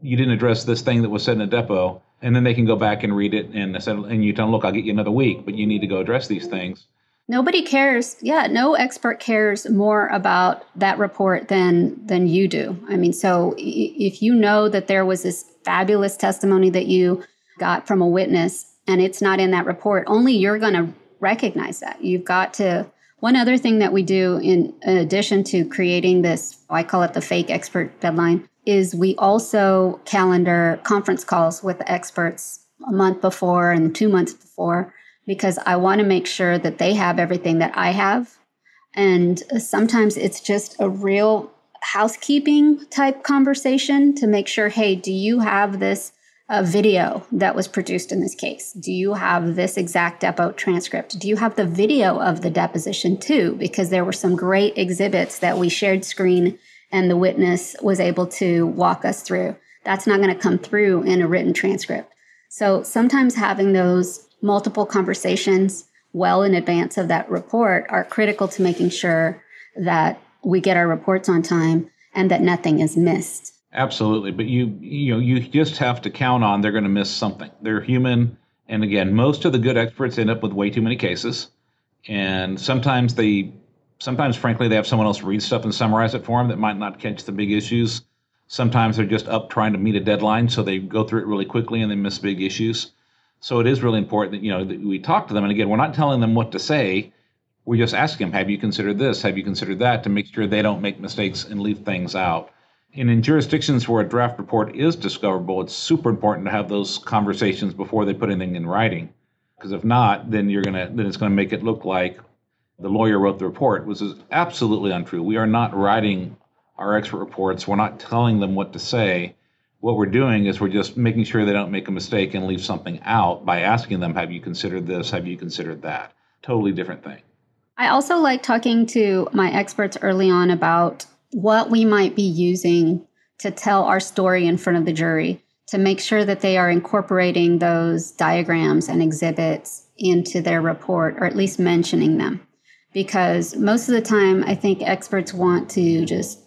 you 0.00 0.16
didn't 0.16 0.32
address 0.32 0.64
this 0.64 0.80
thing 0.80 1.02
that 1.02 1.10
was 1.10 1.22
said 1.22 1.36
in 1.36 1.42
a 1.42 1.48
depo 1.48 2.00
and 2.22 2.34
then 2.34 2.44
they 2.44 2.54
can 2.54 2.64
go 2.64 2.76
back 2.76 3.02
and 3.02 3.14
read 3.14 3.34
it 3.34 3.50
and 3.52 3.80
said 3.82 3.96
and 3.96 4.24
you 4.24 4.32
tell 4.32 4.46
them 4.46 4.52
look 4.52 4.64
i'll 4.64 4.72
get 4.72 4.84
you 4.84 4.92
another 4.92 5.10
week 5.10 5.44
but 5.44 5.54
you 5.54 5.66
need 5.66 5.80
to 5.80 5.86
go 5.86 5.98
address 5.98 6.28
these 6.28 6.46
things 6.46 6.86
nobody 7.28 7.62
cares 7.62 8.16
yeah 8.22 8.46
no 8.46 8.74
expert 8.74 9.20
cares 9.20 9.68
more 9.68 10.08
about 10.08 10.64
that 10.76 10.98
report 10.98 11.48
than 11.48 12.06
than 12.06 12.26
you 12.26 12.48
do 12.48 12.76
i 12.88 12.96
mean 12.96 13.12
so 13.12 13.54
if 13.58 14.22
you 14.22 14.34
know 14.34 14.68
that 14.68 14.86
there 14.86 15.04
was 15.04 15.22
this 15.22 15.44
fabulous 15.64 16.16
testimony 16.16 16.70
that 16.70 16.86
you 16.86 17.22
got 17.58 17.86
from 17.86 18.00
a 18.02 18.08
witness 18.08 18.72
and 18.86 19.00
it's 19.00 19.22
not 19.22 19.40
in 19.40 19.52
that 19.52 19.66
report, 19.66 20.04
only 20.06 20.34
you're 20.34 20.58
going 20.58 20.74
to 20.74 20.88
recognize 21.20 21.80
that. 21.80 22.02
You've 22.02 22.24
got 22.24 22.54
to. 22.54 22.86
One 23.20 23.36
other 23.36 23.56
thing 23.56 23.78
that 23.78 23.92
we 23.92 24.02
do 24.02 24.38
in 24.38 24.74
addition 24.82 25.44
to 25.44 25.64
creating 25.64 26.22
this, 26.22 26.58
I 26.68 26.82
call 26.82 27.04
it 27.04 27.14
the 27.14 27.20
fake 27.20 27.50
expert 27.50 28.00
deadline, 28.00 28.48
is 28.64 28.94
we 28.94 29.16
also 29.16 30.00
calendar 30.04 30.80
conference 30.84 31.24
calls 31.24 31.62
with 31.62 31.78
the 31.78 31.90
experts 31.90 32.66
a 32.88 32.92
month 32.92 33.20
before 33.20 33.72
and 33.72 33.94
two 33.94 34.08
months 34.08 34.32
before 34.32 34.94
because 35.26 35.58
I 35.66 35.76
want 35.76 36.00
to 36.00 36.06
make 36.06 36.26
sure 36.26 36.58
that 36.58 36.78
they 36.78 36.94
have 36.94 37.18
everything 37.18 37.58
that 37.58 37.72
I 37.76 37.90
have. 37.90 38.36
And 38.94 39.38
sometimes 39.58 40.16
it's 40.16 40.40
just 40.40 40.76
a 40.78 40.88
real 40.88 41.50
housekeeping 41.80 42.86
type 42.86 43.22
conversation 43.22 44.14
to 44.16 44.26
make 44.26 44.46
sure 44.46 44.68
hey, 44.68 44.94
do 44.94 45.12
you 45.12 45.40
have 45.40 45.80
this 45.80 46.12
uh, 46.48 46.62
video 46.62 47.24
that 47.32 47.54
was 47.54 47.66
produced 47.66 48.12
in 48.12 48.20
this 48.20 48.34
case? 48.34 48.72
Do 48.72 48.92
you 48.92 49.14
have 49.14 49.56
this 49.56 49.76
exact 49.76 50.22
depo 50.22 50.54
transcript? 50.54 51.18
Do 51.18 51.28
you 51.28 51.36
have 51.36 51.56
the 51.56 51.66
video 51.66 52.20
of 52.20 52.42
the 52.42 52.50
deposition 52.50 53.16
too? 53.16 53.56
Because 53.58 53.90
there 53.90 54.04
were 54.04 54.12
some 54.12 54.36
great 54.36 54.76
exhibits 54.76 55.38
that 55.38 55.58
we 55.58 55.68
shared 55.68 56.04
screen 56.04 56.58
and 56.92 57.10
the 57.10 57.16
witness 57.16 57.74
was 57.82 57.98
able 57.98 58.26
to 58.26 58.66
walk 58.66 59.04
us 59.04 59.22
through. 59.22 59.56
That's 59.84 60.06
not 60.06 60.20
going 60.20 60.34
to 60.34 60.40
come 60.40 60.58
through 60.58 61.02
in 61.02 61.22
a 61.22 61.26
written 61.26 61.52
transcript. 61.52 62.12
So 62.48 62.82
sometimes 62.82 63.34
having 63.34 63.72
those 63.72 64.28
multiple 64.42 64.86
conversations 64.86 65.88
well 66.12 66.42
in 66.42 66.54
advance 66.54 66.98
of 66.98 67.08
that 67.08 67.30
report 67.30 67.86
are 67.88 68.04
critical 68.04 68.46
to 68.48 68.62
making 68.62 68.90
sure 68.90 69.42
that 69.76 70.20
we 70.44 70.60
get 70.60 70.76
our 70.76 70.86
reports 70.86 71.28
on 71.28 71.42
time 71.42 71.90
and 72.14 72.30
that 72.30 72.42
nothing 72.42 72.80
is 72.80 72.96
missed. 72.96 73.54
Absolutely, 73.72 74.32
but 74.32 74.44
you 74.44 74.66
you 74.82 75.14
know 75.14 75.18
you 75.18 75.40
just 75.40 75.78
have 75.78 76.02
to 76.02 76.10
count 76.10 76.44
on 76.44 76.60
they're 76.60 76.72
going 76.72 76.84
to 76.84 76.90
miss 76.90 77.10
something. 77.10 77.50
They're 77.62 77.80
human, 77.80 78.36
and 78.68 78.84
again, 78.84 79.14
most 79.14 79.46
of 79.46 79.52
the 79.52 79.58
good 79.58 79.78
experts 79.78 80.18
end 80.18 80.28
up 80.28 80.42
with 80.42 80.52
way 80.52 80.68
too 80.68 80.82
many 80.82 80.96
cases, 80.96 81.48
and 82.06 82.60
sometimes 82.60 83.14
they 83.14 83.54
sometimes 84.02 84.34
frankly 84.36 84.66
they 84.66 84.74
have 84.74 84.86
someone 84.86 85.06
else 85.06 85.22
read 85.22 85.40
stuff 85.40 85.62
and 85.62 85.72
summarize 85.72 86.12
it 86.12 86.24
for 86.24 86.40
them 86.40 86.48
that 86.48 86.58
might 86.58 86.76
not 86.76 86.98
catch 86.98 87.22
the 87.22 87.30
big 87.30 87.52
issues. 87.52 88.02
Sometimes 88.48 88.96
they're 88.96 89.06
just 89.06 89.28
up 89.28 89.48
trying 89.48 89.72
to 89.72 89.78
meet 89.78 89.94
a 89.94 90.00
deadline, 90.00 90.48
so 90.48 90.62
they 90.62 90.80
go 90.80 91.04
through 91.04 91.20
it 91.20 91.26
really 91.26 91.44
quickly 91.44 91.82
and 91.82 91.90
they 91.90 91.94
miss 91.94 92.18
big 92.18 92.42
issues. 92.42 92.90
So 93.38 93.60
it 93.60 93.66
is 93.68 93.80
really 93.80 93.98
important 93.98 94.32
that 94.32 94.42
you 94.44 94.50
know 94.50 94.64
that 94.64 94.80
we 94.80 94.98
talk 94.98 95.28
to 95.28 95.34
them, 95.34 95.44
and 95.44 95.52
again, 95.52 95.68
we're 95.68 95.76
not 95.76 95.94
telling 95.94 96.20
them 96.20 96.34
what 96.34 96.50
to 96.50 96.58
say 96.58 97.12
We're 97.64 97.76
just 97.76 97.94
ask 97.94 98.18
them, 98.18 98.32
have 98.32 98.50
you 98.50 98.58
considered 98.58 98.98
this? 98.98 99.22
Have 99.22 99.38
you 99.38 99.44
considered 99.44 99.78
that? 99.78 100.02
To 100.02 100.10
make 100.10 100.26
sure 100.26 100.46
they 100.46 100.62
don't 100.62 100.82
make 100.82 100.98
mistakes 100.98 101.44
and 101.44 101.60
leave 101.60 101.78
things 101.78 102.16
out. 102.16 102.50
And 102.94 103.08
in 103.08 103.22
jurisdictions 103.22 103.88
where 103.88 104.04
a 104.04 104.08
draft 104.08 104.38
report 104.38 104.74
is 104.74 104.96
discoverable, 104.96 105.60
it's 105.62 105.72
super 105.72 106.10
important 106.10 106.44
to 106.46 106.50
have 106.50 106.68
those 106.68 106.98
conversations 106.98 107.72
before 107.72 108.04
they 108.04 108.14
put 108.14 108.30
anything 108.30 108.56
in 108.56 108.66
writing. 108.66 109.14
Because 109.56 109.72
if 109.72 109.84
not, 109.84 110.30
then 110.30 110.50
you're 110.50 110.62
gonna 110.62 110.90
then 110.92 111.06
it's 111.06 111.16
gonna 111.16 111.34
make 111.34 111.52
it 111.52 111.62
look 111.62 111.84
like 111.84 112.18
the 112.78 112.88
lawyer 112.88 113.18
wrote 113.18 113.38
the 113.38 113.46
report, 113.46 113.86
which 113.86 114.02
is 114.02 114.14
absolutely 114.30 114.90
untrue. 114.90 115.22
We 115.22 115.36
are 115.36 115.46
not 115.46 115.74
writing 115.74 116.36
our 116.76 116.96
expert 116.96 117.18
reports. 117.18 117.66
We're 117.66 117.76
not 117.76 118.00
telling 118.00 118.40
them 118.40 118.54
what 118.54 118.72
to 118.72 118.78
say. 118.78 119.36
What 119.80 119.96
we're 119.96 120.06
doing 120.06 120.46
is 120.46 120.60
we're 120.60 120.68
just 120.68 120.96
making 120.96 121.24
sure 121.24 121.44
they 121.44 121.52
don't 121.52 121.70
make 121.70 121.88
a 121.88 121.92
mistake 121.92 122.34
and 122.34 122.46
leave 122.46 122.62
something 122.62 123.00
out 123.04 123.44
by 123.44 123.60
asking 123.60 124.00
them, 124.00 124.14
have 124.14 124.32
you 124.32 124.40
considered 124.40 124.86
this? 124.86 125.10
Have 125.10 125.26
you 125.26 125.36
considered 125.36 125.82
that? 125.82 126.12
Totally 126.42 126.72
different 126.72 127.04
thing. 127.04 127.22
I 127.76 127.88
also 127.88 128.16
like 128.16 128.42
talking 128.42 128.86
to 128.86 129.28
my 129.32 129.50
experts 129.50 129.96
early 130.02 130.30
on 130.30 130.50
about 130.50 131.06
what 131.32 131.70
we 131.70 131.84
might 131.84 132.14
be 132.14 132.22
using 132.22 133.06
to 133.38 133.50
tell 133.50 133.84
our 133.84 134.00
story 134.00 134.46
in 134.46 134.56
front 134.56 134.78
of 134.78 134.84
the 134.84 134.92
jury 134.92 135.42
to 135.68 135.78
make 135.78 136.00
sure 136.00 136.24
that 136.24 136.40
they 136.40 136.58
are 136.58 136.70
incorporating 136.70 137.58
those 137.58 138.12
diagrams 138.12 138.88
and 138.88 139.02
exhibits 139.02 139.86
into 139.96 140.40
their 140.42 140.60
report 140.60 141.16
or 141.18 141.24
at 141.24 141.36
least 141.36 141.58
mentioning 141.58 142.18
them. 142.18 142.46
Because 142.92 143.56
most 143.56 143.88
of 143.88 143.94
the 143.94 144.02
time, 144.02 144.44
I 144.44 144.54
think 144.54 144.82
experts 144.82 145.32
want 145.32 145.70
to 145.70 146.04
just 146.04 146.38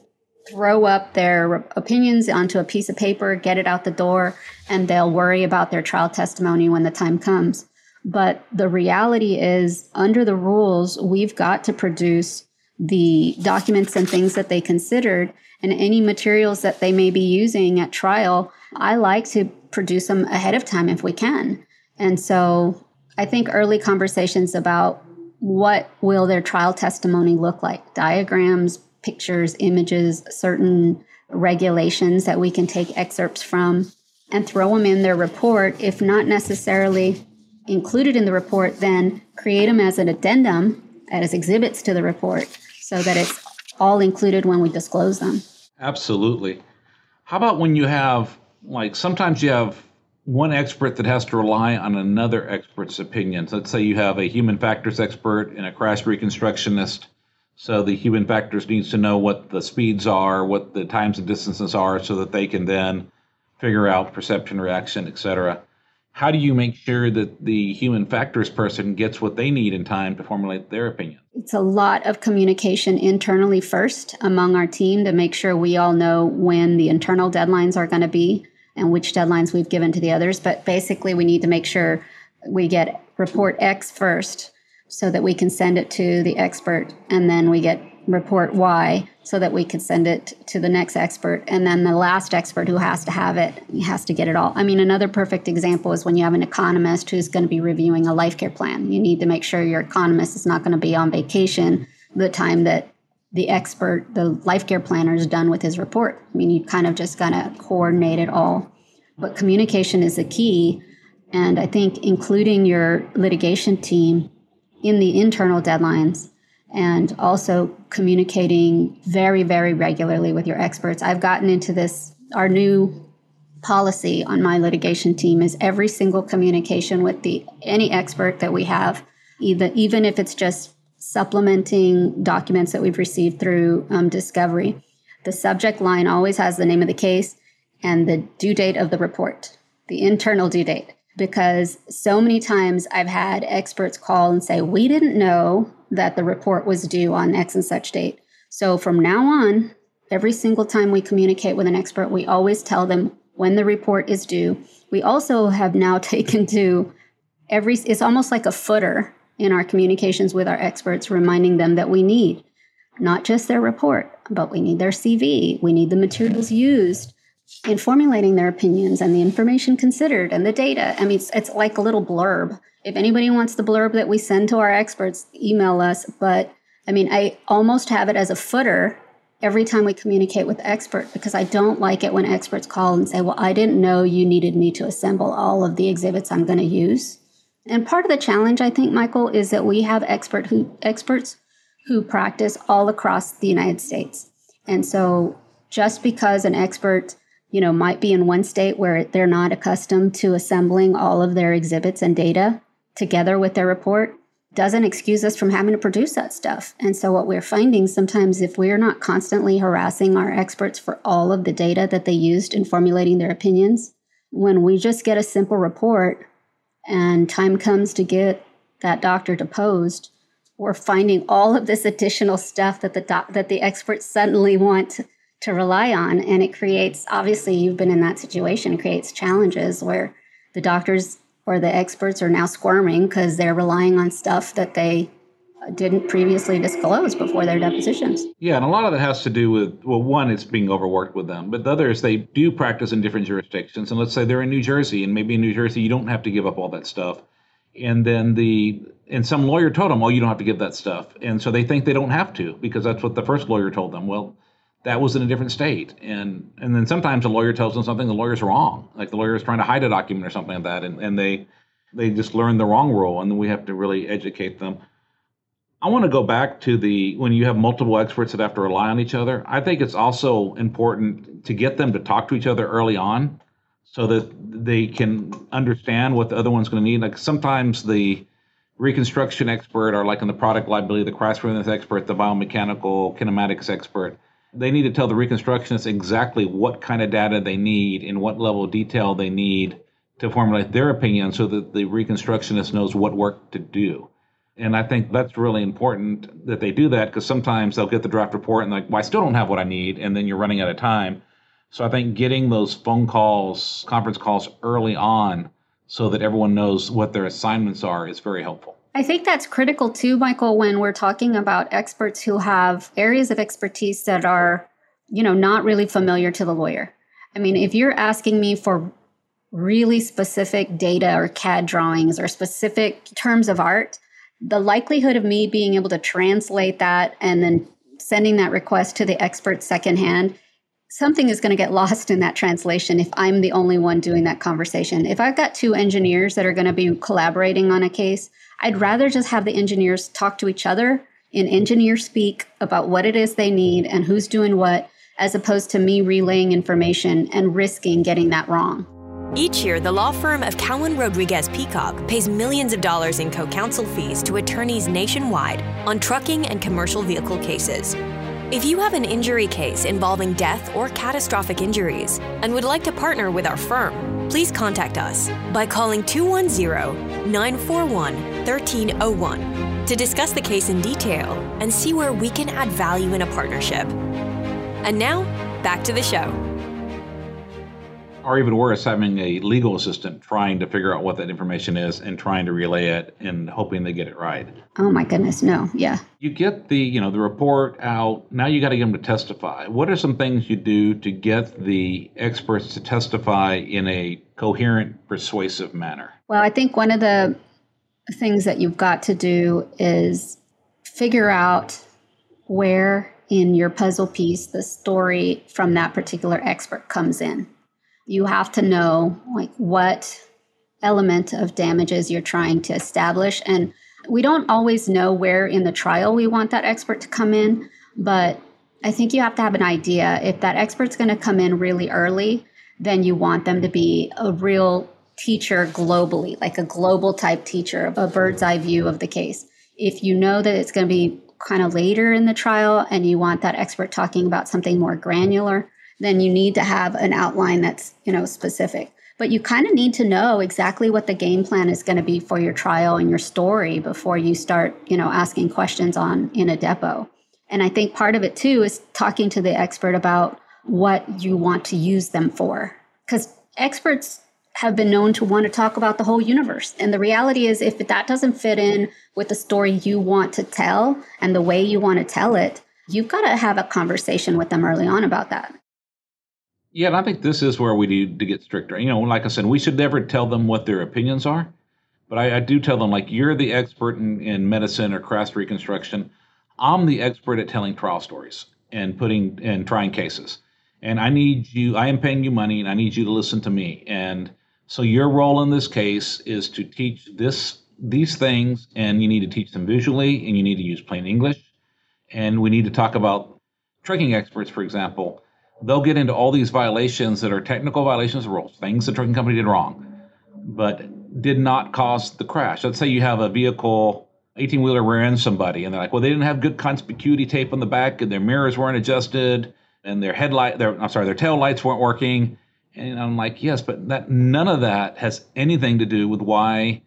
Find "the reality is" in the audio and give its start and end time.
8.51-9.89, 456.93-457.61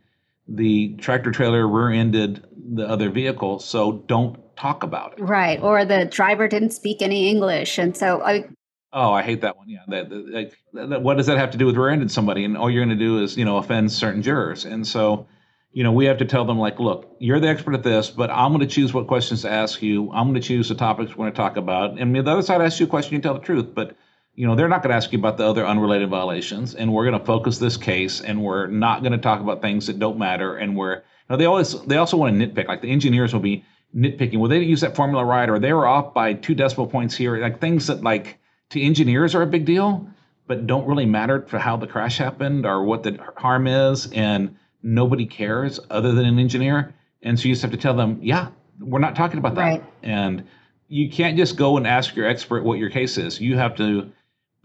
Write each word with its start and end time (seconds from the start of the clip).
the 0.47 0.95
tractor 0.97 1.31
trailer 1.31 1.67
rear-ended 1.67 2.47
the 2.75 2.87
other 2.87 3.11
vehicle. 3.11 3.59
So 3.59 3.93
don't 4.07 4.39
talk 4.57 4.83
about 4.83 5.15
it. 5.15 5.23
Right. 5.23 5.61
Or 5.63 5.85
the 5.85 6.05
driver 6.05 6.49
didn't 6.49 6.71
speak 6.71 7.03
any 7.03 7.29
English, 7.29 7.79
and 7.79 7.97
so 7.97 8.23
I. 8.23 8.47
Oh, 8.93 9.13
I 9.13 9.23
hate 9.23 9.43
that 9.43 9.57
one. 9.57 9.69
Yeah. 9.69 9.81
That, 9.89 10.11
that, 10.11 10.53
that, 10.91 11.03
what 11.03 11.17
does 11.17 11.27
that 11.27 11.39
have 11.39 11.51
to 11.51 11.59
do 11.59 11.67
with 11.67 11.77
rear-ended 11.77 12.11
somebody? 12.11 12.45
And 12.45 12.57
all 12.57 12.71
you're 12.71 12.85
going 12.85 12.99
to 12.99 13.05
do 13.05 13.23
is, 13.23 13.37
you 13.37 13.45
know, 13.45 13.59
offend 13.59 13.93
certain 13.93 14.23
jurors. 14.23 14.65
And 14.65 14.87
so, 14.87 15.27
you 15.73 15.85
know, 15.85 15.93
we 15.93 16.07
have 16.07 16.19
to 16.19 16.25
tell 16.25 16.45
them 16.45 16.59
like, 16.59 16.81
look, 16.81 17.17
you're 17.19 17.41
the 17.41 17.49
expert 17.49 17.75
at 17.75 17.83
this, 17.83 18.09
but 18.11 18.31
I'm 18.31 18.53
going 18.53 18.67
to 18.67 18.75
choose 18.75 18.95
what 18.95 19.07
questions 19.07 19.43
to 19.43 19.51
ask 19.51 19.83
you. 19.83 20.11
I'm 20.13 20.29
going 20.29 20.41
to 20.41 20.47
choose 20.47 20.69
the 20.69 20.75
topics 20.75 21.11
we're 21.11 21.25
going 21.25 21.33
to 21.33 21.37
talk 21.37 21.57
about. 21.57 22.01
And 22.01 22.15
the 22.15 22.21
other 22.21 22.43
side 22.43 22.63
asks 22.63 22.81
you 22.81 22.87
a 22.87 22.89
question, 22.89 23.15
you 23.15 23.21
tell 23.21 23.35
the 23.35 23.41
truth, 23.41 23.75
but 23.75 23.97
you 24.35 24.47
know, 24.47 24.55
they're 24.55 24.69
not 24.69 24.85
going 24.85 24.91
to 24.91 24.97
ask 24.97 25.13
you 25.13 25.19
about 25.19 25.37
the 25.37 25.45
other 25.45 25.67
unrelated 25.67 26.09
violations, 26.11 26.77
and 26.77 26.93
we're 26.93 27.05
going 27.05 27.19
to 27.19 27.27
focus 27.27 27.59
this 27.59 27.77
case, 27.77 28.21
and 28.21 28.41
we're 28.41 28.69
not 28.69 29.03
going 29.03 29.11
to 29.11 29.19
talk 29.19 29.41
about 29.41 29.61
things 29.61 29.89
that 29.89 29.99
don't 29.99 30.17
matter, 30.17 30.57
and 30.57 30.77
we're, 30.77 30.95
you 30.95 31.03
know, 31.29 31.37
they 31.37 31.45
always, 31.45 31.73
they 31.87 31.97
also 31.97 32.17
want 32.17 32.39
to 32.39 32.47
nitpick, 32.47 32.69
like 32.69 32.81
the 32.81 32.89
engineers 32.89 33.33
will 33.33 33.41
be 33.41 33.65
nitpicking. 33.97 34.39
Well, 34.39 34.49
they 34.49 34.61
didn't 34.61 34.71
use 34.71 34.83
that 34.83 34.95
formula 34.95 35.25
right, 35.25 35.49
or 35.51 35.59
they 35.59 35.73
were 35.73 35.89
off 35.89 36.15
by 36.15 36.35
two 36.35 36.55
decimal 36.55 36.87
points 36.87 37.17
here, 37.17 37.37
like 37.39 37.61
things 37.61 37.89
that, 37.89 38.05
like, 38.05 38.39
to 38.71 38.81
engineers 38.81 39.35
are 39.35 39.43
a 39.43 39.47
big 39.47 39.65
deal, 39.65 40.09
but 40.47 40.67
don't 40.67 40.87
really 40.87 41.07
matter 41.07 41.43
for 41.43 41.59
how 41.59 41.77
the 41.77 41.87
crash 41.87 42.19
happened 42.19 42.67
or 42.67 42.85
what 42.85 43.03
the 43.03 43.19
harm 43.37 43.67
is, 43.67 44.11
and 44.13 44.57
nobody 44.83 45.27
cares 45.27 45.81
other 45.91 46.13
than 46.13 46.25
an 46.25 46.39
engineer, 46.39 46.95
and 47.23 47.39
so 47.39 47.49
you 47.49 47.55
just 47.55 47.63
have 47.63 47.71
to 47.71 47.77
tell 47.77 47.95
them, 47.95 48.19
yeah, 48.23 48.49
we're 48.81 48.99
not 48.99 49.17
talking 49.17 49.39
about 49.39 49.55
that, 49.55 49.63
right. 49.63 49.85
and 50.03 50.45
you 50.89 51.11
can't 51.11 51.37
just 51.37 51.57
go 51.57 51.77
and 51.77 51.87
ask 51.87 52.17
your 52.17 52.27
expert 52.27 52.65
what 52.65 52.79
your 52.79 52.91
case 52.91 53.19
is. 53.19 53.41
You 53.41 53.57
have 53.57 53.77
to 53.77 54.11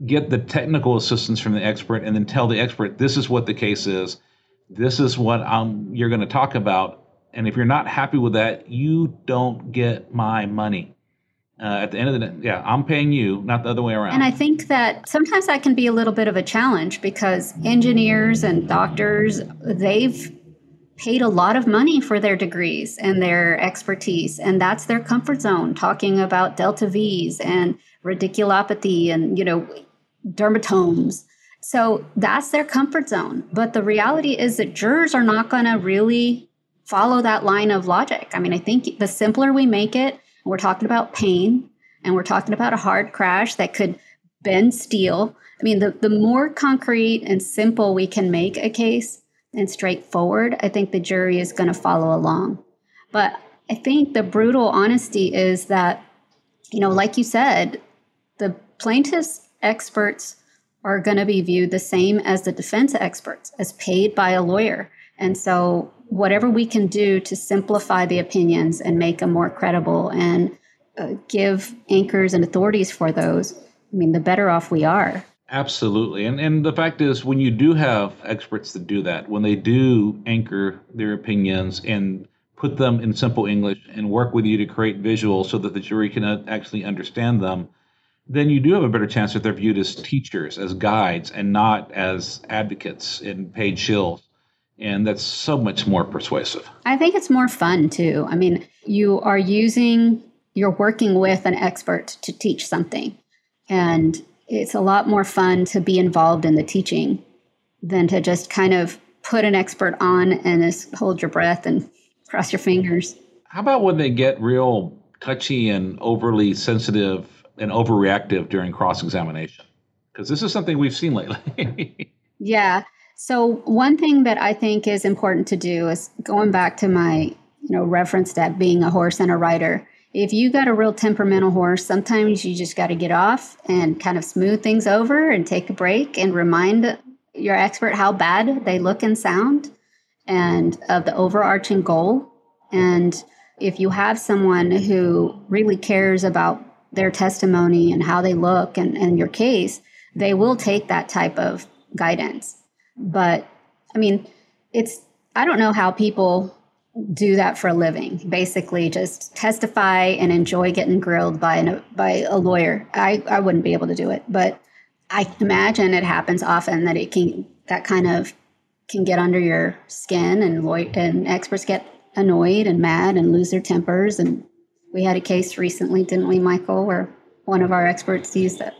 get 0.05 0.29
the 0.29 0.37
technical 0.37 0.95
assistance 0.97 1.39
from 1.39 1.53
the 1.53 1.63
expert 1.63 2.03
and 2.03 2.15
then 2.15 2.25
tell 2.25 2.47
the 2.47 2.59
expert 2.59 2.97
this 2.97 3.17
is 3.17 3.29
what 3.29 3.45
the 3.45 3.53
case 3.53 3.87
is. 3.87 4.17
This 4.69 4.99
is 4.99 5.17
what 5.17 5.41
I'm, 5.41 5.93
you're 5.93 6.09
going 6.09 6.21
to 6.21 6.27
talk 6.27 6.55
about. 6.55 7.03
And 7.33 7.47
if 7.47 7.55
you're 7.55 7.65
not 7.65 7.87
happy 7.87 8.17
with 8.17 8.33
that 8.33 8.69
you 8.69 9.17
don't 9.25 9.71
get 9.71 10.13
my 10.13 10.45
money 10.45 10.95
uh, 11.61 11.65
at 11.65 11.91
the 11.91 11.97
end 11.97 12.09
of 12.09 12.13
the 12.13 12.27
day 12.27 12.33
yeah 12.41 12.61
i'm 12.65 12.83
paying 12.83 13.11
you 13.11 13.41
not 13.43 13.63
the 13.63 13.69
other 13.69 13.81
way 13.81 13.93
around 13.93 14.13
and 14.13 14.23
i 14.23 14.31
think 14.31 14.67
that 14.67 15.07
sometimes 15.07 15.45
that 15.47 15.61
can 15.63 15.75
be 15.75 15.87
a 15.87 15.91
little 15.91 16.13
bit 16.13 16.27
of 16.27 16.35
a 16.35 16.43
challenge 16.43 17.01
because 17.01 17.53
engineers 17.63 18.43
and 18.43 18.67
doctors 18.67 19.41
they've 19.61 20.31
paid 20.95 21.21
a 21.21 21.27
lot 21.27 21.55
of 21.55 21.65
money 21.65 21.99
for 21.99 22.19
their 22.19 22.35
degrees 22.35 22.97
and 22.99 23.21
their 23.21 23.59
expertise 23.59 24.39
and 24.39 24.61
that's 24.61 24.85
their 24.85 24.99
comfort 24.99 25.41
zone 25.41 25.73
talking 25.73 26.19
about 26.19 26.55
delta 26.57 26.87
v's 26.87 27.39
and 27.39 27.77
radiculopathy 28.03 29.09
and 29.09 29.37
you 29.37 29.45
know 29.45 29.67
dermatomes. 30.27 31.25
So 31.61 32.05
that's 32.15 32.51
their 32.51 32.65
comfort 32.65 33.09
zone. 33.09 33.47
But 33.53 33.73
the 33.73 33.83
reality 33.83 34.33
is 34.33 34.57
that 34.57 34.73
jurors 34.73 35.15
are 35.15 35.23
not 35.23 35.49
going 35.49 35.65
to 35.65 35.75
really 35.75 36.49
follow 36.85 37.21
that 37.21 37.45
line 37.45 37.71
of 37.71 37.87
logic. 37.87 38.29
I 38.33 38.39
mean, 38.39 38.53
I 38.53 38.57
think 38.57 38.99
the 38.99 39.07
simpler 39.07 39.53
we 39.53 39.65
make 39.65 39.95
it, 39.95 40.19
we're 40.43 40.57
talking 40.57 40.85
about 40.85 41.13
pain 41.13 41.69
and 42.03 42.15
we're 42.15 42.23
talking 42.23 42.53
about 42.53 42.73
a 42.73 42.77
hard 42.77 43.13
crash 43.13 43.55
that 43.55 43.73
could 43.73 43.99
bend 44.41 44.73
steel. 44.73 45.35
I 45.59 45.63
mean, 45.63 45.79
the, 45.79 45.91
the 45.91 46.09
more 46.09 46.49
concrete 46.49 47.23
and 47.25 47.41
simple 47.41 47.93
we 47.93 48.07
can 48.07 48.29
make 48.29 48.57
a 48.57 48.69
case 48.69 49.21
and 49.53 49.69
straightforward, 49.69 50.55
I 50.59 50.69
think 50.69 50.91
the 50.91 50.99
jury 50.99 51.39
is 51.39 51.53
going 51.53 51.67
to 51.67 51.73
follow 51.73 52.15
along. 52.15 52.63
But 53.11 53.39
I 53.69 53.75
think 53.75 54.13
the 54.13 54.23
brutal 54.23 54.67
honesty 54.67 55.33
is 55.33 55.65
that, 55.65 56.03
you 56.71 56.79
know, 56.79 56.89
like 56.89 57.17
you 57.17 57.23
said, 57.23 57.79
the 58.39 58.55
plaintiffs 58.79 59.47
experts 59.61 60.37
are 60.83 60.99
going 60.99 61.17
to 61.17 61.25
be 61.25 61.41
viewed 61.41 61.71
the 61.71 61.79
same 61.79 62.19
as 62.19 62.41
the 62.41 62.51
defense 62.51 62.93
experts, 62.95 63.53
as 63.57 63.71
paid 63.73 64.13
by 64.13 64.31
a 64.31 64.43
lawyer. 64.43 64.91
And 65.17 65.37
so, 65.37 65.92
whatever 66.09 66.49
we 66.49 66.65
can 66.65 66.87
do 66.87 67.19
to 67.21 67.35
simplify 67.35 68.05
the 68.05 68.19
opinions 68.19 68.81
and 68.81 68.97
make 68.97 69.19
them 69.19 69.31
more 69.31 69.49
credible 69.49 70.09
and 70.09 70.57
uh, 70.97 71.13
give 71.27 71.73
anchors 71.89 72.33
and 72.33 72.43
authorities 72.43 72.91
for 72.91 73.11
those, 73.11 73.53
I 73.53 73.95
mean, 73.95 74.11
the 74.11 74.19
better 74.19 74.49
off 74.49 74.71
we 74.71 74.83
are. 74.83 75.25
Absolutely. 75.49 76.25
And 76.25 76.39
and 76.39 76.65
the 76.65 76.73
fact 76.73 76.99
is 76.99 77.23
when 77.23 77.39
you 77.39 77.51
do 77.51 77.73
have 77.73 78.13
experts 78.23 78.73
that 78.73 78.87
do 78.87 79.03
that, 79.03 79.29
when 79.29 79.43
they 79.43 79.55
do 79.55 80.19
anchor 80.25 80.79
their 80.93 81.13
opinions 81.13 81.81
and 81.85 82.27
put 82.55 82.77
them 82.77 82.99
in 83.01 83.13
simple 83.13 83.45
English 83.45 83.79
and 83.93 84.09
work 84.09 84.33
with 84.33 84.45
you 84.45 84.57
to 84.57 84.65
create 84.65 85.03
visuals 85.03 85.47
so 85.47 85.57
that 85.59 85.73
the 85.73 85.79
jury 85.79 86.09
can 86.09 86.23
uh, 86.23 86.43
actually 86.47 86.83
understand 86.83 87.41
them, 87.41 87.69
then 88.27 88.49
you 88.49 88.59
do 88.59 88.73
have 88.73 88.83
a 88.83 88.89
better 88.89 89.05
chance 89.05 89.33
that 89.33 89.43
they're 89.43 89.53
viewed 89.53 89.77
as 89.77 89.95
teachers, 89.95 90.57
as 90.57 90.73
guides, 90.73 91.29
and 91.29 91.51
not 91.51 91.91
as 91.91 92.41
advocates 92.49 93.21
and 93.21 93.53
paid 93.53 93.75
shills. 93.75 94.21
And 94.79 95.05
that's 95.05 95.21
so 95.21 95.57
much 95.57 95.85
more 95.85 96.03
persuasive. 96.03 96.67
I 96.85 96.97
think 96.97 97.15
it's 97.15 97.29
more 97.29 97.47
fun 97.47 97.89
too. 97.89 98.25
I 98.29 98.35
mean, 98.35 98.67
you 98.85 99.21
are 99.21 99.37
using, 99.37 100.23
you're 100.55 100.71
working 100.71 101.19
with 101.19 101.45
an 101.45 101.53
expert 101.53 102.17
to 102.23 102.37
teach 102.37 102.67
something. 102.67 103.17
And 103.69 104.21
it's 104.47 104.73
a 104.73 104.81
lot 104.81 105.07
more 105.07 105.23
fun 105.23 105.65
to 105.65 105.79
be 105.79 105.97
involved 105.99 106.45
in 106.45 106.55
the 106.55 106.63
teaching 106.63 107.23
than 107.81 108.07
to 108.07 108.21
just 108.21 108.49
kind 108.49 108.73
of 108.73 108.99
put 109.21 109.45
an 109.45 109.55
expert 109.55 109.95
on 109.99 110.33
and 110.33 110.61
just 110.63 110.93
hold 110.95 111.21
your 111.21 111.29
breath 111.29 111.65
and 111.65 111.89
cross 112.27 112.51
your 112.51 112.59
fingers. 112.59 113.15
How 113.47 113.59
about 113.59 113.83
when 113.83 113.97
they 113.97 114.09
get 114.09 114.41
real 114.41 114.97
touchy 115.21 115.69
and 115.69 115.97
overly 116.01 116.53
sensitive 116.53 117.27
and 117.57 117.71
overreactive 117.71 118.49
during 118.49 118.71
cross 118.71 119.03
examination? 119.03 119.65
Because 120.11 120.29
this 120.29 120.41
is 120.43 120.51
something 120.51 120.77
we've 120.77 120.95
seen 120.95 121.13
lately. 121.13 122.11
yeah. 122.39 122.83
So 123.15 123.61
one 123.65 123.97
thing 123.97 124.23
that 124.23 124.41
I 124.41 124.53
think 124.53 124.87
is 124.87 125.05
important 125.05 125.47
to 125.47 125.57
do 125.57 125.89
is 125.89 126.09
going 126.21 126.51
back 126.51 126.77
to 126.77 126.87
my, 126.87 127.35
you 127.61 127.69
know, 127.69 127.83
reference 127.83 128.33
that 128.33 128.59
being 128.59 128.83
a 128.83 128.89
horse 128.89 129.19
and 129.19 129.31
a 129.31 129.37
rider. 129.37 129.87
If 130.13 130.33
you 130.33 130.51
got 130.51 130.67
a 130.67 130.73
real 130.73 130.93
temperamental 130.93 131.51
horse, 131.51 131.85
sometimes 131.85 132.45
you 132.45 132.55
just 132.55 132.75
got 132.75 132.87
to 132.87 132.95
get 132.95 133.11
off 133.11 133.57
and 133.65 133.99
kind 133.99 134.17
of 134.17 134.23
smooth 134.23 134.61
things 134.61 134.85
over 134.85 135.31
and 135.31 135.45
take 135.45 135.69
a 135.69 135.73
break 135.73 136.17
and 136.17 136.35
remind 136.35 136.97
your 137.33 137.55
expert 137.55 137.95
how 137.95 138.11
bad 138.11 138.65
they 138.65 138.77
look 138.77 139.01
and 139.01 139.17
sound 139.17 139.71
and 140.27 140.77
of 140.89 141.05
the 141.05 141.15
overarching 141.15 141.81
goal. 141.81 142.31
And 142.71 143.23
if 143.59 143.79
you 143.79 143.89
have 143.89 144.19
someone 144.19 144.71
who 144.71 145.39
really 145.49 145.77
cares 145.77 146.23
about 146.23 146.63
their 146.91 147.09
testimony 147.09 147.91
and 147.91 148.03
how 148.03 148.21
they 148.21 148.33
look 148.33 148.77
and, 148.77 148.97
and 148.97 149.17
your 149.17 149.27
case, 149.27 149.81
they 150.15 150.33
will 150.33 150.55
take 150.55 150.87
that 150.87 151.09
type 151.09 151.39
of 151.39 151.65
guidance. 151.95 152.62
But 152.95 153.47
I 153.95 153.97
mean, 153.97 154.27
it's, 154.71 155.01
I 155.35 155.45
don't 155.45 155.59
know 155.59 155.73
how 155.73 155.91
people 155.91 156.55
do 157.13 157.35
that 157.35 157.57
for 157.57 157.67
a 157.69 157.73
living. 157.73 158.21
Basically, 158.29 158.89
just 158.89 159.35
testify 159.35 160.05
and 160.05 160.31
enjoy 160.31 160.71
getting 160.71 160.99
grilled 160.99 161.39
by 161.39 161.57
an, 161.57 161.83
by 161.95 162.23
a 162.29 162.37
lawyer. 162.37 162.87
I, 162.93 163.23
I 163.27 163.39
wouldn't 163.39 163.63
be 163.63 163.73
able 163.73 163.87
to 163.87 163.95
do 163.95 164.11
it, 164.11 164.23
but 164.29 164.61
I 165.09 165.31
imagine 165.39 165.93
it 165.93 166.03
happens 166.03 166.43
often 166.43 166.85
that 166.85 166.97
it 166.97 167.11
can 167.11 167.45
that 167.67 167.83
kind 167.83 168.07
of 168.07 168.33
can 168.89 169.03
get 169.03 169.19
under 169.19 169.39
your 169.39 169.77
skin, 169.87 170.41
and 170.41 170.67
and 170.97 171.27
experts 171.27 171.65
get 171.65 171.85
annoyed 172.15 172.67
and 172.67 172.79
mad 172.79 173.15
and 173.15 173.31
lose 173.31 173.51
their 173.51 173.61
tempers. 173.61 174.19
And 174.19 174.43
we 174.93 175.03
had 175.03 175.15
a 175.15 175.21
case 175.21 175.57
recently, 175.57 176.03
didn't 176.03 176.27
we, 176.27 176.39
Michael, 176.39 176.85
where 176.85 177.09
one 177.45 177.61
of 177.61 177.71
our 177.71 177.85
experts 177.85 178.35
used 178.35 178.61
it. 178.61 178.73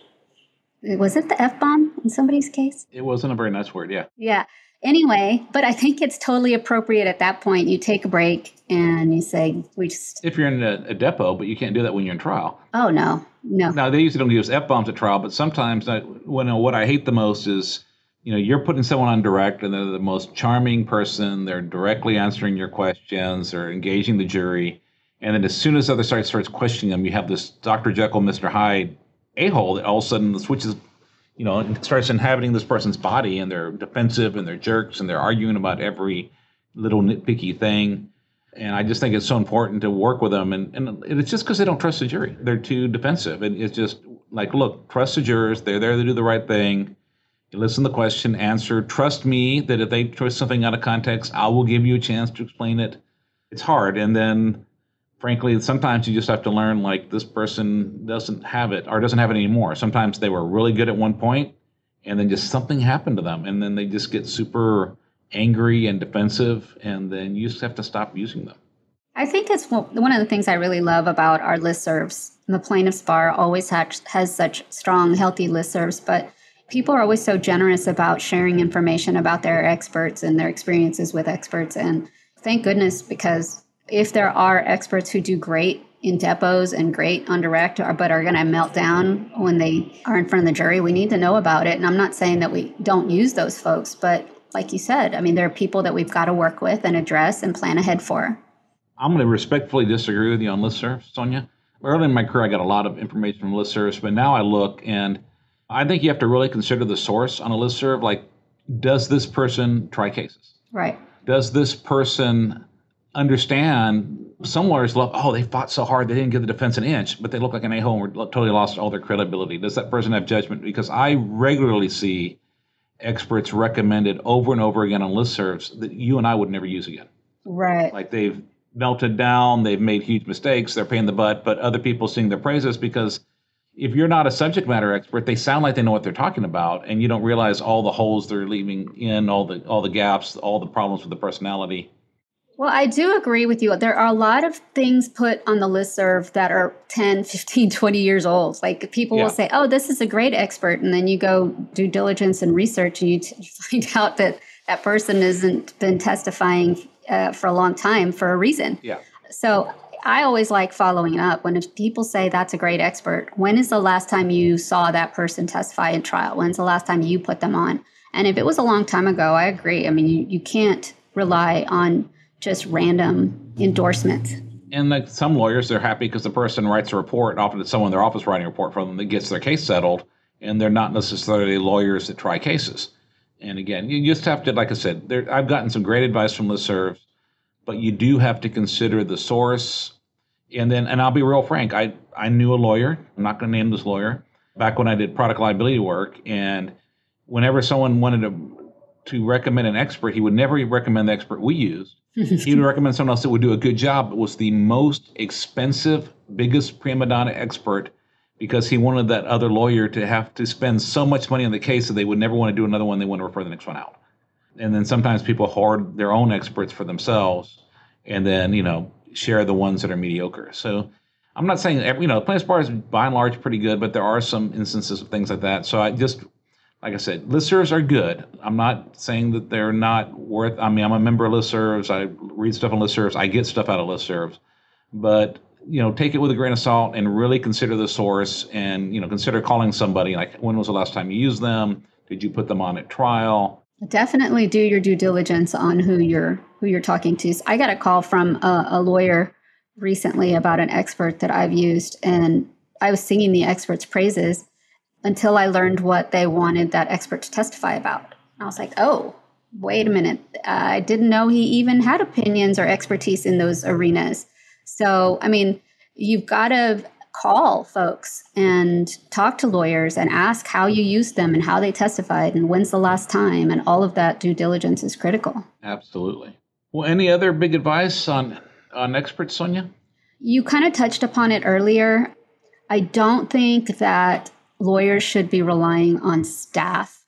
Was 0.83 1.15
it 1.15 1.29
the 1.29 1.41
f 1.41 1.59
bomb 1.59 1.91
in 2.03 2.09
somebody's 2.09 2.49
case? 2.49 2.85
It 2.91 3.01
wasn't 3.01 3.33
a 3.33 3.35
very 3.35 3.51
nice 3.51 3.73
word. 3.73 3.91
Yeah. 3.91 4.05
Yeah. 4.17 4.45
Anyway, 4.83 5.41
but 5.53 5.63
I 5.63 5.71
think 5.71 6.01
it's 6.01 6.17
totally 6.17 6.53
appropriate 6.53 7.07
at 7.07 7.19
that 7.19 7.39
point. 7.39 7.69
You 7.69 7.77
take 7.77 8.03
a 8.03 8.09
break 8.09 8.53
and 8.69 9.15
you 9.15 9.21
say, 9.21 9.63
"We 9.77 9.87
just." 9.87 10.23
If 10.25 10.37
you're 10.37 10.47
in 10.47 10.61
a, 10.61 10.83
a 10.89 10.95
depo, 10.95 11.37
but 11.37 11.47
you 11.47 11.55
can't 11.55 11.73
do 11.73 11.83
that 11.83 11.93
when 11.93 12.03
you're 12.03 12.13
in 12.13 12.19
trial. 12.19 12.59
Oh 12.73 12.89
no, 12.89 13.25
no. 13.43 13.69
Now 13.71 13.89
they 13.89 14.01
usually 14.01 14.19
don't 14.19 14.31
use 14.31 14.49
f 14.49 14.67
bombs 14.67 14.89
at 14.89 14.95
trial, 14.95 15.19
but 15.19 15.31
sometimes 15.31 15.87
I, 15.87 15.99
when 16.01 16.49
uh, 16.49 16.57
what 16.57 16.75
I 16.75 16.85
hate 16.85 17.05
the 17.05 17.13
most 17.13 17.47
is, 17.47 17.85
you 18.23 18.33
know, 18.33 18.37
you're 18.37 18.59
putting 18.59 18.83
someone 18.83 19.07
on 19.07 19.21
direct, 19.21 19.63
and 19.63 19.73
they're 19.73 19.85
the 19.85 19.99
most 19.99 20.35
charming 20.35 20.85
person. 20.85 21.45
They're 21.45 21.61
directly 21.61 22.17
answering 22.17 22.57
your 22.57 22.69
questions. 22.69 23.51
They're 23.51 23.71
engaging 23.71 24.17
the 24.17 24.25
jury, 24.25 24.81
and 25.21 25.33
then 25.33 25.45
as 25.45 25.55
soon 25.55 25.77
as 25.77 25.87
the 25.87 25.93
other 25.93 26.03
side 26.03 26.25
starts 26.25 26.49
questioning 26.49 26.91
them, 26.91 27.05
you 27.05 27.13
have 27.13 27.29
this 27.29 27.51
Dr. 27.51 27.93
Jekyll, 27.93 28.19
Mr. 28.19 28.51
Hyde 28.51 28.97
a 29.37 29.49
hole 29.49 29.75
that 29.75 29.85
all 29.85 29.99
of 29.99 30.03
a 30.03 30.07
sudden 30.07 30.31
the 30.31 30.39
switches 30.39 30.75
you 31.35 31.45
know, 31.45 31.59
and 31.59 31.83
starts 31.83 32.09
inhabiting 32.09 32.53
this 32.53 32.63
person's 32.63 32.97
body 32.97 33.39
and 33.39 33.51
they're 33.51 33.71
defensive 33.71 34.35
and 34.35 34.47
they're 34.47 34.57
jerks 34.57 34.99
and 34.99 35.09
they're 35.09 35.19
arguing 35.19 35.55
about 35.55 35.81
every 35.81 36.31
little 36.75 37.01
nitpicky 37.01 37.57
thing. 37.57 38.09
And 38.55 38.75
I 38.75 38.83
just 38.83 39.01
think 39.01 39.15
it's 39.15 39.25
so 39.25 39.37
important 39.37 39.81
to 39.81 39.89
work 39.89 40.21
with 40.21 40.31
them. 40.31 40.53
And, 40.53 40.75
and 40.75 41.03
it's 41.19 41.31
just 41.31 41.43
because 41.43 41.57
they 41.57 41.65
don't 41.65 41.79
trust 41.79 41.99
the 41.99 42.07
jury. 42.07 42.37
They're 42.39 42.57
too 42.57 42.87
defensive. 42.87 43.41
And 43.41 43.59
it's 43.59 43.75
just 43.75 43.99
like, 44.31 44.53
look, 44.53 44.89
trust 44.89 45.15
the 45.15 45.21
jurors. 45.21 45.63
They're 45.63 45.79
there 45.79 45.95
to 45.95 46.03
do 46.03 46.13
the 46.13 46.23
right 46.23 46.47
thing. 46.47 46.95
You 47.49 47.59
listen 47.59 47.83
to 47.83 47.89
the 47.89 47.95
question, 47.95 48.35
answer. 48.35 48.81
Trust 48.83 49.25
me 49.25 49.59
that 49.61 49.79
if 49.79 49.89
they 49.89 50.05
twist 50.05 50.37
something 50.37 50.63
out 50.65 50.73
of 50.73 50.81
context, 50.81 51.33
I 51.33 51.47
will 51.47 51.63
give 51.63 51.85
you 51.85 51.95
a 51.95 51.99
chance 51.99 52.29
to 52.31 52.43
explain 52.43 52.79
it. 52.79 52.97
It's 53.51 53.61
hard. 53.61 53.97
And 53.97 54.15
then 54.15 54.65
frankly, 55.23 55.57
sometimes 55.61 56.05
you 56.05 56.13
just 56.13 56.27
have 56.27 56.41
to 56.41 56.49
learn 56.49 56.81
like 56.81 57.09
this 57.09 57.23
person 57.23 58.05
doesn't 58.05 58.43
have 58.43 58.73
it 58.73 58.85
or 58.89 58.99
doesn't 58.99 59.19
have 59.19 59.31
it 59.31 59.35
anymore. 59.35 59.73
Sometimes 59.73 60.19
they 60.19 60.27
were 60.27 60.45
really 60.45 60.73
good 60.73 60.89
at 60.89 60.97
one 60.97 61.13
point 61.13 61.55
and 62.03 62.19
then 62.19 62.27
just 62.27 62.49
something 62.49 62.77
happened 62.77 63.15
to 63.15 63.23
them 63.23 63.45
and 63.45 63.63
then 63.63 63.73
they 63.73 63.85
just 63.85 64.11
get 64.11 64.27
super 64.27 64.97
angry 65.31 65.87
and 65.87 65.97
defensive 65.97 66.77
and 66.83 67.09
then 67.09 67.37
you 67.37 67.47
just 67.47 67.61
have 67.61 67.73
to 67.73 67.83
stop 67.83 68.17
using 68.17 68.43
them. 68.43 68.57
I 69.15 69.25
think 69.25 69.49
it's 69.49 69.71
one 69.71 70.11
of 70.11 70.19
the 70.19 70.25
things 70.25 70.49
I 70.49 70.55
really 70.55 70.81
love 70.81 71.07
about 71.07 71.39
our 71.39 71.57
listservs. 71.57 72.31
The 72.49 72.59
plaintiff's 72.59 73.01
bar 73.01 73.31
always 73.31 73.69
has, 73.69 74.01
has 74.07 74.35
such 74.35 74.65
strong, 74.71 75.13
healthy 75.13 75.47
listservs, 75.47 76.05
but 76.05 76.29
people 76.69 76.93
are 76.93 77.01
always 77.01 77.23
so 77.23 77.37
generous 77.37 77.87
about 77.87 78.19
sharing 78.19 78.59
information 78.59 79.15
about 79.15 79.41
their 79.41 79.63
experts 79.63 80.21
and 80.21 80.37
their 80.37 80.49
experiences 80.49 81.13
with 81.13 81.29
experts. 81.29 81.77
And 81.77 82.09
thank 82.39 82.65
goodness 82.65 83.01
because 83.01 83.62
if 83.93 84.11
there 84.11 84.29
are 84.29 84.57
experts 84.57 85.11
who 85.11 85.21
do 85.21 85.37
great 85.37 85.85
in 86.01 86.17
depos 86.17 86.73
and 86.73 86.93
great 86.93 87.29
on 87.29 87.41
direct, 87.41 87.77
but 87.77 88.09
are 88.09 88.23
going 88.23 88.33
to 88.33 88.43
melt 88.43 88.73
down 88.73 89.31
when 89.39 89.59
they 89.59 90.01
are 90.07 90.17
in 90.17 90.27
front 90.27 90.43
of 90.43 90.47
the 90.47 90.51
jury, 90.51 90.81
we 90.81 90.91
need 90.91 91.11
to 91.11 91.17
know 91.17 91.35
about 91.35 91.67
it. 91.67 91.75
And 91.75 91.85
I'm 91.85 91.95
not 91.95 92.15
saying 92.15 92.39
that 92.39 92.51
we 92.51 92.73
don't 92.81 93.11
use 93.11 93.33
those 93.33 93.59
folks, 93.59 93.93
but 93.93 94.27
like 94.55 94.73
you 94.73 94.79
said, 94.79 95.13
I 95.13 95.21
mean, 95.21 95.35
there 95.35 95.45
are 95.45 95.51
people 95.51 95.83
that 95.83 95.93
we've 95.93 96.09
got 96.09 96.25
to 96.25 96.33
work 96.33 96.59
with 96.59 96.83
and 96.83 96.97
address 96.97 97.43
and 97.43 97.53
plan 97.53 97.77
ahead 97.77 98.01
for. 98.01 98.37
I'm 98.97 99.11
going 99.11 99.19
to 99.19 99.27
respectfully 99.27 99.85
disagree 99.85 100.31
with 100.31 100.41
you 100.41 100.49
on 100.49 100.61
listservs, 100.61 101.13
Sonia. 101.13 101.47
Early 101.83 102.05
in 102.05 102.13
my 102.13 102.23
career, 102.23 102.45
I 102.45 102.47
got 102.47 102.61
a 102.61 102.63
lot 102.63 102.87
of 102.87 102.97
information 102.97 103.41
from 103.41 103.53
listservs, 103.53 104.01
but 104.01 104.13
now 104.13 104.33
I 104.33 104.41
look 104.41 104.81
and 104.83 105.19
I 105.69 105.85
think 105.85 106.01
you 106.01 106.09
have 106.09 106.19
to 106.19 106.27
really 106.27 106.49
consider 106.49 106.83
the 106.83 106.97
source 106.97 107.39
on 107.39 107.51
a 107.51 107.55
listserv. 107.55 108.01
Like, 108.01 108.23
does 108.79 109.07
this 109.07 109.27
person 109.27 109.89
try 109.89 110.09
cases? 110.09 110.55
Right. 110.71 110.97
Does 111.25 111.51
this 111.51 111.75
person 111.75 112.65
understand 113.15 114.33
some 114.43 114.67
lawyers 114.67 114.95
love, 114.95 115.11
oh, 115.13 115.31
they 115.31 115.43
fought 115.43 115.71
so 115.71 115.85
hard 115.85 116.07
they 116.07 116.15
didn't 116.15 116.31
give 116.31 116.41
the 116.41 116.47
defense 116.47 116.77
an 116.77 116.83
inch, 116.83 117.21
but 117.21 117.31
they 117.31 117.39
look 117.39 117.53
like 117.53 117.63
an 117.63 117.71
a-hole 117.71 118.03
and 118.03 118.13
totally 118.13 118.49
lost 118.49 118.77
all 118.77 118.89
their 118.89 118.99
credibility. 118.99 119.57
Does 119.57 119.75
that 119.75 119.89
person 119.89 120.11
have 120.11 120.25
judgment? 120.25 120.61
Because 120.61 120.89
I 120.89 121.13
regularly 121.13 121.89
see 121.89 122.39
experts 122.99 123.53
recommended 123.53 124.19
over 124.25 124.51
and 124.51 124.61
over 124.61 124.83
again 124.83 125.01
on 125.01 125.11
listservs 125.11 125.79
that 125.79 125.93
you 125.93 126.17
and 126.17 126.27
I 126.27 126.35
would 126.35 126.49
never 126.49 126.65
use 126.65 126.87
again. 126.87 127.07
Right. 127.45 127.93
Like 127.93 128.11
they've 128.11 128.41
melted 128.73 129.17
down, 129.17 129.63
they've 129.63 129.79
made 129.79 130.03
huge 130.03 130.25
mistakes, 130.25 130.73
they're 130.73 130.85
paying 130.85 131.05
the 131.05 131.11
butt, 131.11 131.43
but 131.43 131.59
other 131.59 131.79
people 131.79 132.07
sing 132.07 132.29
their 132.29 132.39
praises 132.39 132.77
because 132.77 133.19
if 133.75 133.95
you're 133.95 134.07
not 134.07 134.27
a 134.27 134.31
subject 134.31 134.67
matter 134.67 134.93
expert, 134.93 135.25
they 135.25 135.35
sound 135.35 135.63
like 135.63 135.75
they 135.75 135.81
know 135.81 135.91
what 135.91 136.03
they're 136.03 136.11
talking 136.11 136.43
about, 136.43 136.87
and 136.87 137.01
you 137.01 137.07
don't 137.07 137.23
realize 137.23 137.59
all 137.59 137.81
the 137.81 137.91
holes 137.91 138.29
they're 138.29 138.47
leaving 138.47 138.95
in, 138.97 139.29
all 139.29 139.47
the 139.47 139.59
all 139.65 139.81
the 139.81 139.89
gaps, 139.89 140.35
all 140.35 140.59
the 140.59 140.67
problems 140.67 141.01
with 141.01 141.09
the 141.09 141.15
personality. 141.15 141.91
Well, 142.57 142.69
I 142.69 142.85
do 142.85 143.17
agree 143.17 143.45
with 143.45 143.61
you. 143.63 143.75
There 143.75 143.95
are 143.95 144.05
a 144.05 144.13
lot 144.13 144.43
of 144.43 144.55
things 144.75 145.09
put 145.09 145.41
on 145.47 145.59
the 145.59 145.67
listserv 145.67 146.31
that 146.33 146.51
are 146.51 146.75
10, 146.89 147.23
15, 147.23 147.69
20 147.69 147.99
years 147.99 148.25
old. 148.25 148.59
Like 148.61 148.91
people 148.91 149.17
yeah. 149.17 149.23
will 149.23 149.31
say, 149.31 149.49
oh, 149.51 149.67
this 149.67 149.89
is 149.89 150.01
a 150.01 150.05
great 150.05 150.33
expert. 150.33 150.79
And 150.81 150.93
then 150.93 151.07
you 151.07 151.17
go 151.17 151.49
due 151.73 151.87
diligence 151.87 152.41
and 152.41 152.53
research 152.53 153.01
and 153.01 153.09
you 153.11 153.19
t- 153.19 153.35
find 153.69 153.87
out 153.95 154.17
that 154.17 154.39
that 154.67 154.83
person 154.83 155.21
hasn't 155.21 155.77
been 155.79 155.97
testifying 155.97 156.87
uh, 157.09 157.31
for 157.31 157.47
a 157.47 157.53
long 157.53 157.75
time 157.75 158.11
for 158.11 158.31
a 158.31 158.37
reason. 158.37 158.79
Yeah. 158.81 158.99
So 159.29 159.73
I 160.05 160.23
always 160.23 160.51
like 160.51 160.73
following 160.73 161.19
up 161.19 161.43
when 161.43 161.55
if 161.55 161.73
people 161.75 162.03
say 162.03 162.29
that's 162.29 162.53
a 162.53 162.57
great 162.57 162.79
expert, 162.79 163.29
when 163.35 163.57
is 163.57 163.69
the 163.69 163.79
last 163.79 164.09
time 164.09 164.29
you 164.29 164.57
saw 164.57 164.91
that 164.91 165.13
person 165.13 165.47
testify 165.47 165.89
in 165.91 166.01
trial? 166.01 166.37
When's 166.37 166.57
the 166.57 166.63
last 166.63 166.85
time 166.85 167.01
you 167.01 167.19
put 167.19 167.39
them 167.39 167.55
on? 167.55 167.83
And 168.13 168.27
if 168.27 168.37
it 168.37 168.45
was 168.45 168.57
a 168.57 168.63
long 168.63 168.85
time 168.85 169.07
ago, 169.07 169.33
I 169.33 169.45
agree. 169.45 169.87
I 169.87 169.89
mean, 169.89 170.07
you, 170.07 170.25
you 170.29 170.39
can't 170.39 170.93
rely 171.15 171.65
on 171.67 172.09
just 172.43 172.65
random 172.65 173.53
endorsements. 173.57 174.33
And 174.73 174.89
like 174.89 175.07
some 175.07 175.35
lawyers, 175.35 175.69
they're 175.69 175.79
happy 175.79 176.07
because 176.07 176.23
the 176.23 176.29
person 176.29 176.67
writes 176.67 176.91
a 176.91 176.97
report. 176.97 177.37
Often 177.37 177.61
it's 177.61 177.69
someone 177.69 177.87
in 177.87 177.91
their 177.91 178.03
office 178.03 178.27
writing 178.27 178.45
a 178.45 178.49
report 178.49 178.73
for 178.73 178.85
them 178.85 178.97
that 178.97 179.05
gets 179.05 179.29
their 179.29 179.39
case 179.39 179.63
settled, 179.63 180.03
and 180.41 180.59
they're 180.59 180.69
not 180.69 180.91
necessarily 180.91 181.57
lawyers 181.57 182.07
that 182.07 182.17
try 182.17 182.37
cases. 182.37 182.89
And 183.39 183.57
again, 183.57 183.89
you 183.89 184.05
just 184.05 184.25
have 184.25 184.43
to, 184.43 184.51
like 184.51 184.71
I 184.71 184.73
said, 184.73 185.07
there, 185.07 185.31
I've 185.31 185.47
gotten 185.47 185.69
some 185.69 185.83
great 185.83 186.03
advice 186.03 186.33
from 186.33 186.47
listservs, 186.47 186.97
but 187.65 187.77
you 187.77 187.91
do 187.91 188.17
have 188.17 188.41
to 188.41 188.49
consider 188.49 189.03
the 189.03 189.17
source. 189.17 189.93
And 190.55 190.71
then, 190.71 190.87
and 190.87 191.01
I'll 191.01 191.11
be 191.11 191.23
real 191.23 191.43
frank, 191.43 191.73
I 191.73 191.93
I 192.17 192.29
knew 192.29 192.53
a 192.53 192.55
lawyer. 192.55 192.97
I'm 193.17 193.23
not 193.23 193.39
going 193.39 193.51
to 193.51 193.57
name 193.57 193.69
this 193.69 193.85
lawyer. 193.85 194.23
Back 194.57 194.77
when 194.77 194.87
I 194.87 194.95
did 194.95 195.15
product 195.15 195.39
liability 195.39 195.79
work, 195.79 196.19
and 196.25 196.73
whenever 197.25 197.61
someone 197.61 198.01
wanted 198.01 198.21
to 198.21 198.71
to 199.05 199.25
recommend 199.25 199.67
an 199.67 199.75
expert, 199.75 200.13
he 200.13 200.21
would 200.21 200.33
never 200.33 200.63
recommend 200.65 201.09
the 201.09 201.13
expert 201.13 201.41
we 201.41 201.55
used 201.55 201.95
he 202.13 202.55
would 202.55 202.63
recommend 202.63 202.95
someone 202.95 203.11
else 203.11 203.23
that 203.23 203.29
would 203.29 203.41
do 203.41 203.53
a 203.53 203.57
good 203.57 203.77
job, 203.77 204.09
but 204.09 204.17
was 204.17 204.35
the 204.35 204.51
most 204.51 205.11
expensive, 205.15 206.13
biggest 206.35 206.79
prima 206.79 207.05
donna 207.05 207.31
expert 207.31 207.89
because 208.37 208.69
he 208.69 208.77
wanted 208.77 209.07
that 209.07 209.25
other 209.25 209.49
lawyer 209.49 209.87
to 209.87 210.05
have 210.05 210.33
to 210.35 210.45
spend 210.45 210.81
so 210.81 211.05
much 211.05 211.29
money 211.29 211.45
on 211.45 211.51
the 211.51 211.59
case 211.59 211.87
that 211.87 211.93
they 211.93 212.05
would 212.05 212.19
never 212.19 212.35
want 212.35 212.49
to 212.49 212.55
do 212.55 212.65
another 212.65 212.85
one. 212.85 212.99
They 212.99 213.05
want 213.05 213.19
to 213.19 213.25
refer 213.25 213.43
the 213.43 213.49
next 213.49 213.65
one 213.65 213.77
out. 213.77 213.99
And 214.57 214.73
then 214.73 214.85
sometimes 214.85 215.23
people 215.23 215.47
hoard 215.47 215.97
their 215.97 216.11
own 216.11 216.31
experts 216.31 216.71
for 216.71 216.83
themselves 216.83 217.61
and 218.05 218.25
then, 218.25 218.53
you 218.53 218.63
know, 218.63 218.91
share 219.13 219.43
the 219.45 219.53
ones 219.53 219.81
that 219.81 219.91
are 219.91 219.97
mediocre. 219.97 220.51
So 220.53 220.89
I'm 221.35 221.47
not 221.47 221.59
saying 221.59 221.79
every, 221.79 222.03
you 222.03 222.07
know 222.07 222.19
the 222.19 222.25
plaintiff's 222.25 222.47
bar 222.47 222.59
is 222.59 222.69
by 222.69 223.05
and 223.05 223.15
large 223.15 223.41
pretty 223.41 223.57
good, 223.57 223.79
but 223.79 223.93
there 223.93 224.03
are 224.03 224.21
some 224.21 224.53
instances 224.53 225.01
of 225.01 225.09
things 225.09 225.29
like 225.29 225.41
that. 225.41 225.65
So 225.65 225.81
I 225.81 225.91
just 225.91 226.21
like 226.83 226.93
I 226.93 226.97
said, 226.97 227.23
listservs 227.27 227.71
are 227.71 227.81
good. 227.81 228.25
I'm 228.43 228.57
not 228.57 228.99
saying 228.99 229.31
that 229.31 229.49
they're 229.49 229.71
not 229.71 230.19
worth. 230.19 230.59
I 230.59 230.67
mean, 230.67 230.83
I'm 230.83 230.91
a 230.91 230.99
member 230.99 231.25
of 231.25 231.31
listservs. 231.31 231.89
I 231.89 232.09
read 232.19 232.53
stuff 232.53 232.73
on 232.73 232.79
listservs. 232.79 233.15
I 233.15 233.27
get 233.27 233.45
stuff 233.45 233.69
out 233.69 233.79
of 233.79 233.87
listservs, 233.87 234.37
but 234.91 235.39
you 235.65 235.81
know, 235.81 235.93
take 235.93 236.13
it 236.13 236.17
with 236.17 236.29
a 236.29 236.35
grain 236.35 236.51
of 236.51 236.59
salt 236.59 236.93
and 236.93 237.15
really 237.17 237.39
consider 237.39 237.77
the 237.77 237.87
source 237.87 238.47
and 238.51 238.93
you 238.93 238.99
know 238.99 239.07
consider 239.07 239.41
calling 239.41 239.71
somebody. 239.71 240.17
Like, 240.17 240.35
when 240.39 240.57
was 240.57 240.67
the 240.67 240.73
last 240.73 240.93
time 240.93 241.09
you 241.09 241.17
used 241.17 241.41
them? 241.41 241.85
Did 242.09 242.21
you 242.21 242.29
put 242.29 242.49
them 242.49 242.59
on 242.59 242.77
at 242.77 242.89
trial? 242.89 243.63
Definitely 243.87 244.47
do 244.47 244.59
your 244.59 244.81
due 244.81 244.97
diligence 244.97 245.55
on 245.55 245.79
who 245.79 245.99
you're 245.99 246.37
who 246.59 246.67
you're 246.67 246.81
talking 246.81 247.15
to. 247.17 247.33
I 247.45 247.55
got 247.55 247.69
a 247.69 247.77
call 247.77 248.01
from 248.01 248.35
a, 248.43 248.67
a 248.71 248.81
lawyer 248.81 249.33
recently 249.77 250.35
about 250.35 250.59
an 250.59 250.69
expert 250.69 251.19
that 251.19 251.31
I've 251.31 251.53
used, 251.53 251.97
and 252.03 252.49
I 252.81 252.91
was 252.91 252.99
singing 252.99 253.31
the 253.31 253.45
expert's 253.45 253.85
praises 253.85 254.43
until 255.03 255.37
I 255.37 255.47
learned 255.47 255.79
what 255.81 256.11
they 256.11 256.27
wanted 256.27 256.71
that 256.71 256.89
expert 256.89 257.21
to 257.23 257.31
testify 257.31 257.75
about. 257.75 258.15
I 258.39 258.45
was 258.45 258.59
like, 258.59 258.73
oh, 258.77 259.15
wait 259.59 259.87
a 259.87 259.91
minute. 259.91 260.19
I 260.45 260.79
didn't 260.79 261.09
know 261.09 261.27
he 261.27 261.43
even 261.43 261.81
had 261.81 262.01
opinions 262.01 262.57
or 262.57 262.67
expertise 262.67 263.25
in 263.25 263.37
those 263.37 263.63
arenas. 263.63 264.25
So, 264.65 265.19
I 265.21 265.27
mean, 265.27 265.61
you've 265.95 266.25
got 266.25 266.49
to 266.49 266.83
call 267.13 267.63
folks 267.63 268.23
and 268.35 268.89
talk 269.11 269.37
to 269.37 269.47
lawyers 269.47 269.97
and 269.97 270.09
ask 270.09 270.47
how 270.47 270.65
you 270.65 270.81
used 270.83 271.15
them 271.15 271.33
and 271.33 271.43
how 271.43 271.59
they 271.59 271.71
testified 271.71 272.33
and 272.33 272.49
when's 272.49 272.71
the 272.71 272.79
last 272.79 273.09
time. 273.09 273.51
And 273.51 273.61
all 273.67 273.83
of 273.83 273.93
that 273.95 274.19
due 274.19 274.33
diligence 274.33 274.83
is 274.83 274.95
critical. 274.95 275.45
Absolutely. 275.61 276.35
Well, 276.71 276.89
any 276.89 277.09
other 277.09 277.31
big 277.31 277.53
advice 277.53 278.07
on, 278.07 278.39
on 278.73 278.95
experts, 278.95 279.35
Sonia? 279.35 279.69
You 280.19 280.43
kind 280.43 280.65
of 280.65 280.73
touched 280.73 281.03
upon 281.03 281.31
it 281.31 281.43
earlier. 281.45 282.13
I 282.69 282.79
don't 282.79 283.29
think 283.29 283.77
that 283.77 284.31
lawyers 284.63 285.03
should 285.03 285.29
be 285.29 285.41
relying 285.41 285.99
on 285.99 286.23
staff 286.23 287.03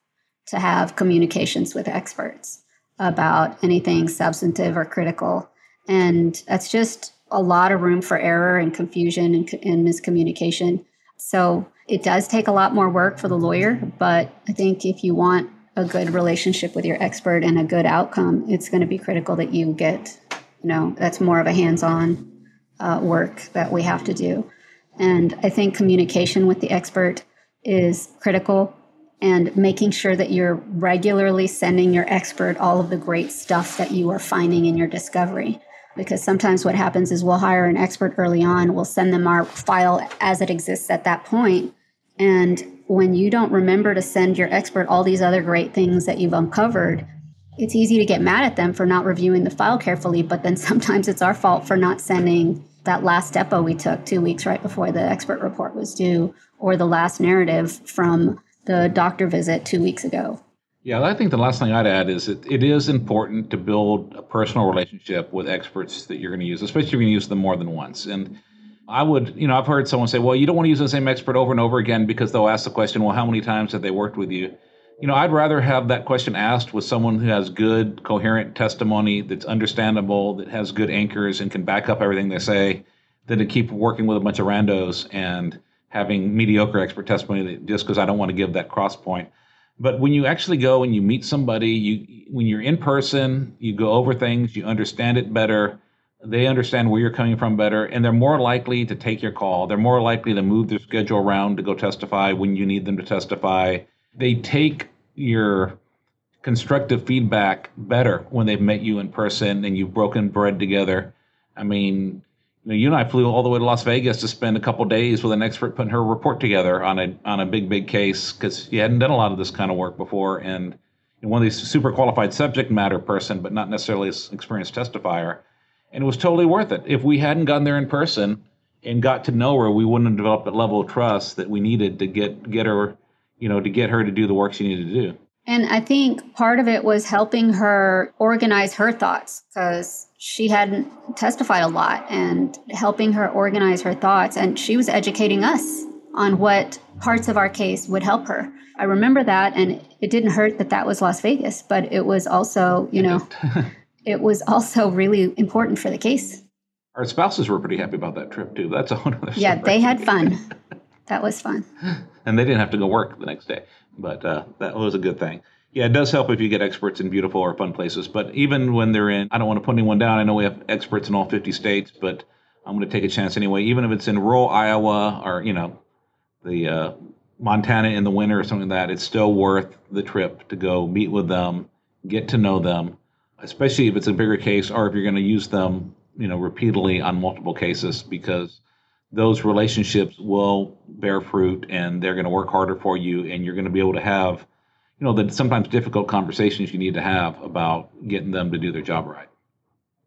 to 0.48 0.60
have 0.60 0.96
communications 0.96 1.74
with 1.74 1.88
experts 1.88 2.64
about 3.00 3.58
anything 3.64 4.08
substantive 4.08 4.78
or 4.78 4.86
critical. 4.86 5.50
And 5.88 6.42
that's 6.48 6.70
just 6.70 7.14
a 7.32 7.42
lot 7.42 7.72
of 7.72 7.82
room 7.82 8.02
for 8.02 8.18
error 8.18 8.58
and 8.60 8.74
confusion 8.74 9.34
and, 9.34 9.52
and, 9.64 9.88
miscommunication. 9.88 10.86
So 11.18 11.66
it 11.88 12.04
does 12.04 12.28
take 12.28 12.48
a 12.48 12.52
lot 12.52 12.74
more 12.74 12.90
work 12.90 13.18
for 13.18 13.28
the 13.28 13.38
lawyer, 13.38 13.76
but 13.98 14.32
I 14.48 14.54
think 14.54 14.86
if 14.86 15.04
you 15.04 15.16
want 15.16 15.50
a 15.76 15.86
good 15.86 16.12
relationship 16.12 16.76
with 16.76 16.86
your 16.86 17.02
expert 17.02 17.44
and 17.44 17.58
a 17.58 17.64
good 17.64 17.86
outcome, 17.86 18.46
it's 18.48 18.70
going 18.70 18.82
to 18.82 18.88
be 18.88 18.98
critical 18.98 19.36
that 19.38 19.54
you 19.54 19.74
get, 19.74 20.20
you 20.62 20.70
know, 20.70 20.96
that's 20.98 21.20
more 21.20 21.40
of 21.40 21.48
a 21.48 21.54
hands 21.54 21.84
on 21.84 22.32
uh, 22.80 23.00
work 23.02 23.42
that 23.54 23.72
we 23.72 23.82
have 23.84 24.04
to 24.04 24.14
do. 24.14 24.50
And 25.00 25.38
I 25.44 25.50
think 25.50 25.76
communication 25.76 26.48
with 26.48 26.62
the 26.62 26.72
expert 26.72 27.24
is 27.66 28.10
critical 28.20 28.76
and 29.22 29.56
making 29.58 29.92
sure 29.92 30.16
that 30.16 30.32
you're 30.32 30.56
regularly 30.56 31.48
sending 31.48 31.94
your 31.94 32.06
expert 32.08 32.58
all 32.58 32.80
of 32.80 32.90
the 32.90 32.98
great 32.98 33.32
stuff 33.32 33.78
that 33.78 33.92
you 33.92 34.10
are 34.10 34.20
finding 34.20 34.66
in 34.66 34.78
your 34.78 34.88
discovery. 34.88 35.60
Because 35.96 36.22
sometimes 36.22 36.66
what 36.66 36.76
happens 36.76 37.12
is 37.12 37.24
we'll 37.24 37.38
hire 37.38 37.66
an 37.66 37.78
expert 37.78 38.16
early 38.18 38.44
on, 38.44 38.74
we'll 38.74 38.86
send 38.86 39.14
them 39.14 39.28
our 39.28 39.46
file 39.46 40.08
as 40.20 40.42
it 40.42 40.50
exists 40.50 40.90
at 40.90 41.06
that 41.06 41.24
point, 41.26 41.74
And 42.20 42.64
when 42.88 43.16
you 43.16 43.32
don't 43.32 43.52
remember 43.52 43.96
to 43.96 44.02
send 44.02 44.38
your 44.38 44.54
expert 44.54 44.88
all 44.88 45.04
these 45.04 45.22
other 45.22 45.42
great 45.42 45.74
things 45.74 46.06
that 46.06 46.20
you've 46.20 46.34
uncovered, 46.34 47.08
it's 47.58 47.76
easy 47.76 47.98
to 47.98 48.06
get 48.06 48.22
mad 48.22 48.46
at 48.46 48.58
them 48.58 48.74
for 48.74 48.86
not 48.86 49.06
reviewing 49.06 49.44
the 49.44 49.50
file 49.50 49.78
carefully, 49.78 50.22
but 50.22 50.44
then 50.44 50.58
sometimes 50.70 51.08
it's 51.08 51.22
our 51.22 51.34
fault 51.34 51.66
for 51.66 51.78
not 51.78 52.02
sending 52.02 52.64
that 52.86 53.04
last 53.04 53.34
depo 53.34 53.64
we 53.64 53.76
took 53.76 54.06
two 54.06 54.22
weeks 54.22 54.46
right 54.46 54.62
before 54.62 54.92
the 54.92 55.02
expert 55.02 55.42
report 55.42 55.76
was 55.76 55.94
due 55.94 56.34
or 56.58 56.78
the 56.78 56.86
last 56.86 57.20
narrative 57.20 57.82
from 57.88 58.40
the 58.66 58.90
doctor 58.90 59.28
visit 59.28 59.66
two 59.66 59.82
weeks 59.82 60.04
ago. 60.04 60.42
Yeah, 60.84 61.02
I 61.02 61.16
think 61.16 61.32
the 61.32 61.38
last 61.38 61.60
thing 61.60 61.72
I'd 61.72 61.88
add 61.88 62.10
is 62.10 62.28
it 62.28 62.64
is 62.64 62.90
important 62.90 63.50
to 63.50 63.58
build 63.58 64.14
a 64.16 64.22
personal 64.22 64.68
relationship 64.68 65.34
with 65.34 65.50
experts 65.50 66.06
that 66.06 66.18
you're 66.18 66.30
going 66.30 66.42
to 66.42 66.46
use, 66.46 66.62
especially 66.62 66.88
if 66.88 66.92
you're 66.92 67.02
going 67.02 67.10
to 67.10 67.14
use 67.14 67.28
them 67.28 67.40
more 67.40 67.58
than 67.58 67.72
once. 67.72 68.06
And 68.06 68.40
I 68.88 69.02
would, 69.02 69.34
you 69.36 69.48
know, 69.48 69.58
I've 69.58 69.66
heard 69.66 69.88
someone 69.88 70.08
say, 70.08 70.20
well, 70.20 70.36
you 70.36 70.46
don't 70.46 70.56
want 70.56 70.66
to 70.66 70.70
use 70.70 70.78
the 70.78 70.88
same 70.88 71.08
expert 71.08 71.36
over 71.36 71.52
and 71.52 71.60
over 71.60 71.80
again 71.80 72.06
because 72.06 72.32
they'll 72.32 72.48
ask 72.48 72.66
the 72.66 72.70
question, 72.70 73.04
well, 73.04 73.16
how 73.16 73.26
many 73.26 73.42
times 73.42 73.72
have 73.72 73.82
they 73.82 73.90
worked 73.90 74.16
with 74.16 74.30
you? 74.30 74.56
You 75.00 75.08
know, 75.08 75.16
I'd 75.16 75.32
rather 75.32 75.60
have 75.60 75.90
that 75.90 76.06
question 76.06 76.36
asked 76.36 76.74
with 76.74 76.86
someone 76.86 77.20
who 77.20 77.28
has 77.28 77.50
good, 77.50 78.04
coherent 78.04 78.56
testimony 78.56 79.22
that's 79.22 79.46
understandable, 79.46 80.36
that 80.36 80.48
has 80.48 80.72
good 80.72 80.90
anchors 80.90 81.42
and 81.42 81.52
can 81.52 81.64
back 81.64 81.90
up 81.90 82.02
everything 82.02 82.30
they 82.30 82.40
say, 82.40 82.86
than 83.28 83.40
to 83.40 83.46
keep 83.46 83.72
working 83.72 84.08
with 84.08 84.18
a 84.18 84.22
bunch 84.22 84.40
of 84.40 84.46
randos 84.46 85.08
and 85.12 85.60
having 85.90 86.36
mediocre 86.36 86.80
expert 86.80 87.08
testimony 87.08 87.58
just 87.66 87.86
because 87.86 87.98
I 87.98 88.06
don't 88.06 88.18
want 88.18 88.30
to 88.30 88.36
give 88.36 88.54
that 88.54 88.70
cross 88.70 88.96
point. 88.96 89.30
But 89.80 90.00
when 90.00 90.14
you 90.14 90.26
actually 90.26 90.58
go 90.58 90.84
and 90.84 90.96
you 90.96 91.02
meet 91.02 91.26
somebody, 91.26 91.72
you 91.72 92.26
when 92.30 92.48
you're 92.48 92.62
in 92.62 92.78
person, 92.78 93.56
you 93.60 93.76
go 93.76 93.92
over 93.92 94.14
things, 94.14 94.56
you 94.56 94.64
understand 94.66 95.18
it 95.18 95.34
better. 95.34 95.80
They 96.24 96.48
understand 96.48 96.90
where 96.90 97.02
you're 97.02 97.12
coming 97.12 97.38
from 97.38 97.58
better, 97.58 97.86
and 97.86 98.04
they're 98.04 98.14
more 98.14 98.40
likely 98.40 98.86
to 98.86 98.96
take 98.96 99.22
your 99.22 99.34
call. 99.34 99.68
They're 99.68 99.78
more 99.78 100.02
likely 100.02 100.34
to 100.34 100.42
move 100.42 100.70
their 100.70 100.80
schedule 100.80 101.18
around 101.18 101.58
to 101.58 101.64
go 101.64 101.76
testify 101.76 102.32
when 102.32 102.56
you 102.56 102.66
need 102.66 102.86
them 102.86 102.98
to 102.98 103.04
testify. 103.04 103.80
They 104.18 104.36
take 104.36 104.90
your 105.16 105.78
constructive 106.42 107.06
feedback 107.06 107.72
better 107.76 108.26
when 108.30 108.46
they've 108.46 108.62
met 108.62 108.82
you 108.82 109.00
in 109.00 109.10
person 109.10 109.66
and 109.66 109.78
you've 109.78 109.94
broken 109.94 110.30
bread 110.30 110.60
together. 110.60 111.14
I 111.58 111.64
mean, 111.64 112.22
you, 112.66 112.70
know, 112.70 112.74
you 112.76 112.88
and 112.88 112.96
I 112.96 113.04
flew 113.04 113.26
all 113.26 113.44
the 113.44 113.50
way 113.50 113.60
to 113.60 113.66
Las 113.66 113.84
Vegas 113.84 114.22
to 114.22 114.28
spend 114.28 114.58
a 114.58 114.60
couple 114.60 114.86
days 114.86 115.24
with 115.24 115.34
an 115.34 115.42
expert 115.42 115.76
putting 115.76 115.92
her 115.92 116.04
report 116.04 116.40
together 116.40 116.84
on 116.84 117.00
a 117.00 117.16
on 117.26 117.40
a 117.40 117.46
big 117.46 117.70
big 117.70 117.88
case 117.88 118.32
because 118.32 118.68
she 118.70 118.78
hadn't 118.78 119.00
done 119.00 119.12
a 119.12 119.16
lot 119.16 119.32
of 119.32 119.38
this 119.38 119.52
kind 119.52 119.72
of 119.72 119.78
work 119.78 119.98
before, 119.98 120.40
and 120.40 120.78
one 121.22 121.42
of 121.42 121.44
these 121.44 121.56
super 121.56 121.92
qualified 121.92 122.34
subject 122.34 122.72
matter 122.72 123.00
person, 123.00 123.42
but 123.42 123.54
not 123.54 123.70
necessarily 123.70 124.10
an 124.10 124.16
experienced 124.32 124.76
testifier, 124.76 125.40
and 125.92 126.04
it 126.04 126.06
was 126.06 126.18
totally 126.18 126.46
worth 126.46 126.72
it. 126.72 126.84
If 126.86 127.04
we 127.04 127.20
hadn't 127.20 127.46
gone 127.46 127.64
there 127.64 127.78
in 127.78 127.88
person 127.88 128.44
and 128.84 129.02
got 129.02 129.26
to 129.26 129.32
know 129.32 129.58
her, 129.60 129.72
we 129.72 129.86
wouldn't 129.86 130.10
have 130.10 130.18
developed 130.18 130.46
that 130.46 130.56
level 130.56 130.82
of 130.82 130.88
trust 130.88 131.38
that 131.38 131.50
we 131.50 131.60
needed 131.60 132.00
to 132.00 132.08
get 132.08 132.50
get 132.50 132.66
her, 132.66 132.98
you 133.38 133.50
know, 133.50 133.60
to 133.60 133.70
get 133.70 133.90
her 133.90 134.04
to 134.04 134.12
do 134.12 134.28
the 134.28 134.34
work 134.34 134.54
she 134.54 134.68
needed 134.68 134.88
to 134.88 134.94
do. 134.94 135.18
And 135.48 135.68
I 135.68 135.80
think 135.80 136.36
part 136.36 136.60
of 136.60 136.68
it 136.68 136.84
was 136.84 137.06
helping 137.06 137.54
her 137.54 138.14
organize 138.18 138.74
her 138.74 138.92
thoughts 138.92 139.44
because 139.54 140.08
she 140.18 140.48
hadn't 140.48 140.92
testified 141.18 141.64
a 141.64 141.68
lot 141.68 142.06
and 142.10 142.58
helping 142.72 143.14
her 143.14 143.30
organize 143.30 143.82
her 143.84 143.94
thoughts. 143.94 144.38
And 144.38 144.58
she 144.58 144.76
was 144.76 144.90
educating 144.90 145.44
us 145.44 145.84
on 146.16 146.40
what 146.40 146.80
parts 147.00 147.28
of 147.28 147.38
our 147.38 147.50
case 147.50 147.88
would 147.88 148.02
help 148.02 148.28
her. 148.28 148.52
I 148.78 148.86
remember 148.86 149.24
that, 149.24 149.56
and 149.56 149.86
it 150.02 150.10
didn't 150.10 150.32
hurt 150.32 150.58
that 150.58 150.70
that 150.70 150.86
was 150.86 151.02
Las 151.02 151.22
Vegas, 151.22 151.62
but 151.62 151.92
it 151.94 152.06
was 152.06 152.28
also, 152.28 152.90
you 152.92 153.02
know, 153.02 153.26
it 154.06 154.22
was 154.22 154.42
also 154.48 154.90
really 154.90 155.34
important 155.38 155.80
for 155.80 155.90
the 155.90 155.98
case. 155.98 156.42
Our 156.96 157.06
spouses 157.06 157.50
were 157.50 157.60
pretty 157.60 157.78
happy 157.78 157.96
about 157.96 158.16
that 158.16 158.32
trip 158.32 158.56
too. 158.56 158.70
That's 158.70 158.92
a 158.92 158.96
whole 158.96 159.14
other 159.14 159.34
Yeah, 159.36 159.56
they 159.56 159.80
had 159.80 160.04
fun. 160.04 160.38
that 161.08 161.22
was 161.22 161.40
fun. 161.42 161.66
And 162.26 162.38
they 162.38 162.44
didn't 162.44 162.60
have 162.60 162.72
to 162.72 162.78
go 162.78 162.88
work 162.88 163.20
the 163.20 163.26
next 163.26 163.48
day, 163.48 163.66
but 163.98 164.26
uh, 164.26 164.46
that 164.60 164.76
was 164.76 164.96
a 164.96 165.00
good 165.00 165.20
thing. 165.20 165.42
Yeah, 165.72 165.86
it 165.86 165.94
does 165.94 166.10
help 166.10 166.30
if 166.30 166.40
you 166.40 166.48
get 166.48 166.62
experts 166.62 167.02
in 167.02 167.10
beautiful 167.10 167.42
or 167.42 167.54
fun 167.54 167.74
places. 167.74 168.08
But 168.08 168.34
even 168.34 168.74
when 168.74 168.94
they're 168.94 169.10
in, 169.10 169.28
I 169.30 169.38
don't 169.38 169.48
want 169.48 169.60
to 169.60 169.66
put 169.66 169.74
anyone 169.74 170.00
down. 170.00 170.20
I 170.20 170.24
know 170.24 170.34
we 170.34 170.46
have 170.46 170.64
experts 170.70 171.10
in 171.10 171.16
all 171.16 171.30
50 171.30 171.52
states, 171.52 171.92
but 171.92 172.24
I'm 172.66 172.78
going 172.78 172.90
to 172.90 172.92
take 172.92 173.04
a 173.04 173.14
chance 173.14 173.36
anyway. 173.36 173.64
Even 173.64 173.84
if 173.84 173.92
it's 173.92 174.08
in 174.08 174.18
rural 174.18 174.48
Iowa 174.50 175.22
or, 175.24 175.44
you 175.44 175.52
know, 175.52 175.78
the 176.46 176.68
uh, 176.70 176.92
Montana 177.40 177.90
in 177.90 178.06
the 178.06 178.12
winter 178.12 178.40
or 178.40 178.44
something 178.46 178.70
like 178.70 178.88
that, 178.88 178.92
it's 178.92 179.04
still 179.04 179.34
worth 179.34 179.78
the 179.92 180.02
trip 180.02 180.48
to 180.48 180.56
go 180.56 180.88
meet 180.88 181.12
with 181.12 181.28
them, 181.28 181.70
get 182.08 182.30
to 182.30 182.38
know 182.38 182.60
them, 182.60 182.98
especially 183.40 183.88
if 183.88 183.98
it's 183.98 184.08
a 184.08 184.14
bigger 184.14 184.38
case 184.38 184.72
or 184.72 184.88
if 184.88 184.94
you're 184.94 185.04
going 185.04 185.16
to 185.16 185.22
use 185.22 185.50
them, 185.50 185.94
you 186.18 186.30
know, 186.30 186.38
repeatedly 186.38 187.02
on 187.02 187.20
multiple 187.20 187.54
cases 187.54 188.02
because 188.02 188.62
those 189.16 189.46
relationships 189.46 190.20
will 190.20 190.78
bear 190.88 191.22
fruit 191.22 191.66
and 191.70 192.04
they're 192.04 192.16
going 192.16 192.26
to 192.26 192.30
work 192.30 192.50
harder 192.50 192.76
for 192.76 192.98
you 192.98 193.32
and 193.32 193.46
you're 193.46 193.56
going 193.56 193.66
to 193.66 193.72
be 193.72 193.80
able 193.80 193.94
to 193.94 194.02
have 194.02 194.46
you 195.00 195.06
know, 195.06 195.14
the 195.14 195.32
sometimes 195.32 195.68
difficult 195.68 196.08
conversations 196.08 196.72
you 196.72 196.80
need 196.80 196.94
to 196.94 197.02
have 197.02 197.42
about 197.42 197.90
getting 198.08 198.32
them 198.32 198.52
to 198.52 198.58
do 198.58 198.72
their 198.72 198.82
job 198.82 199.08
right. 199.08 199.28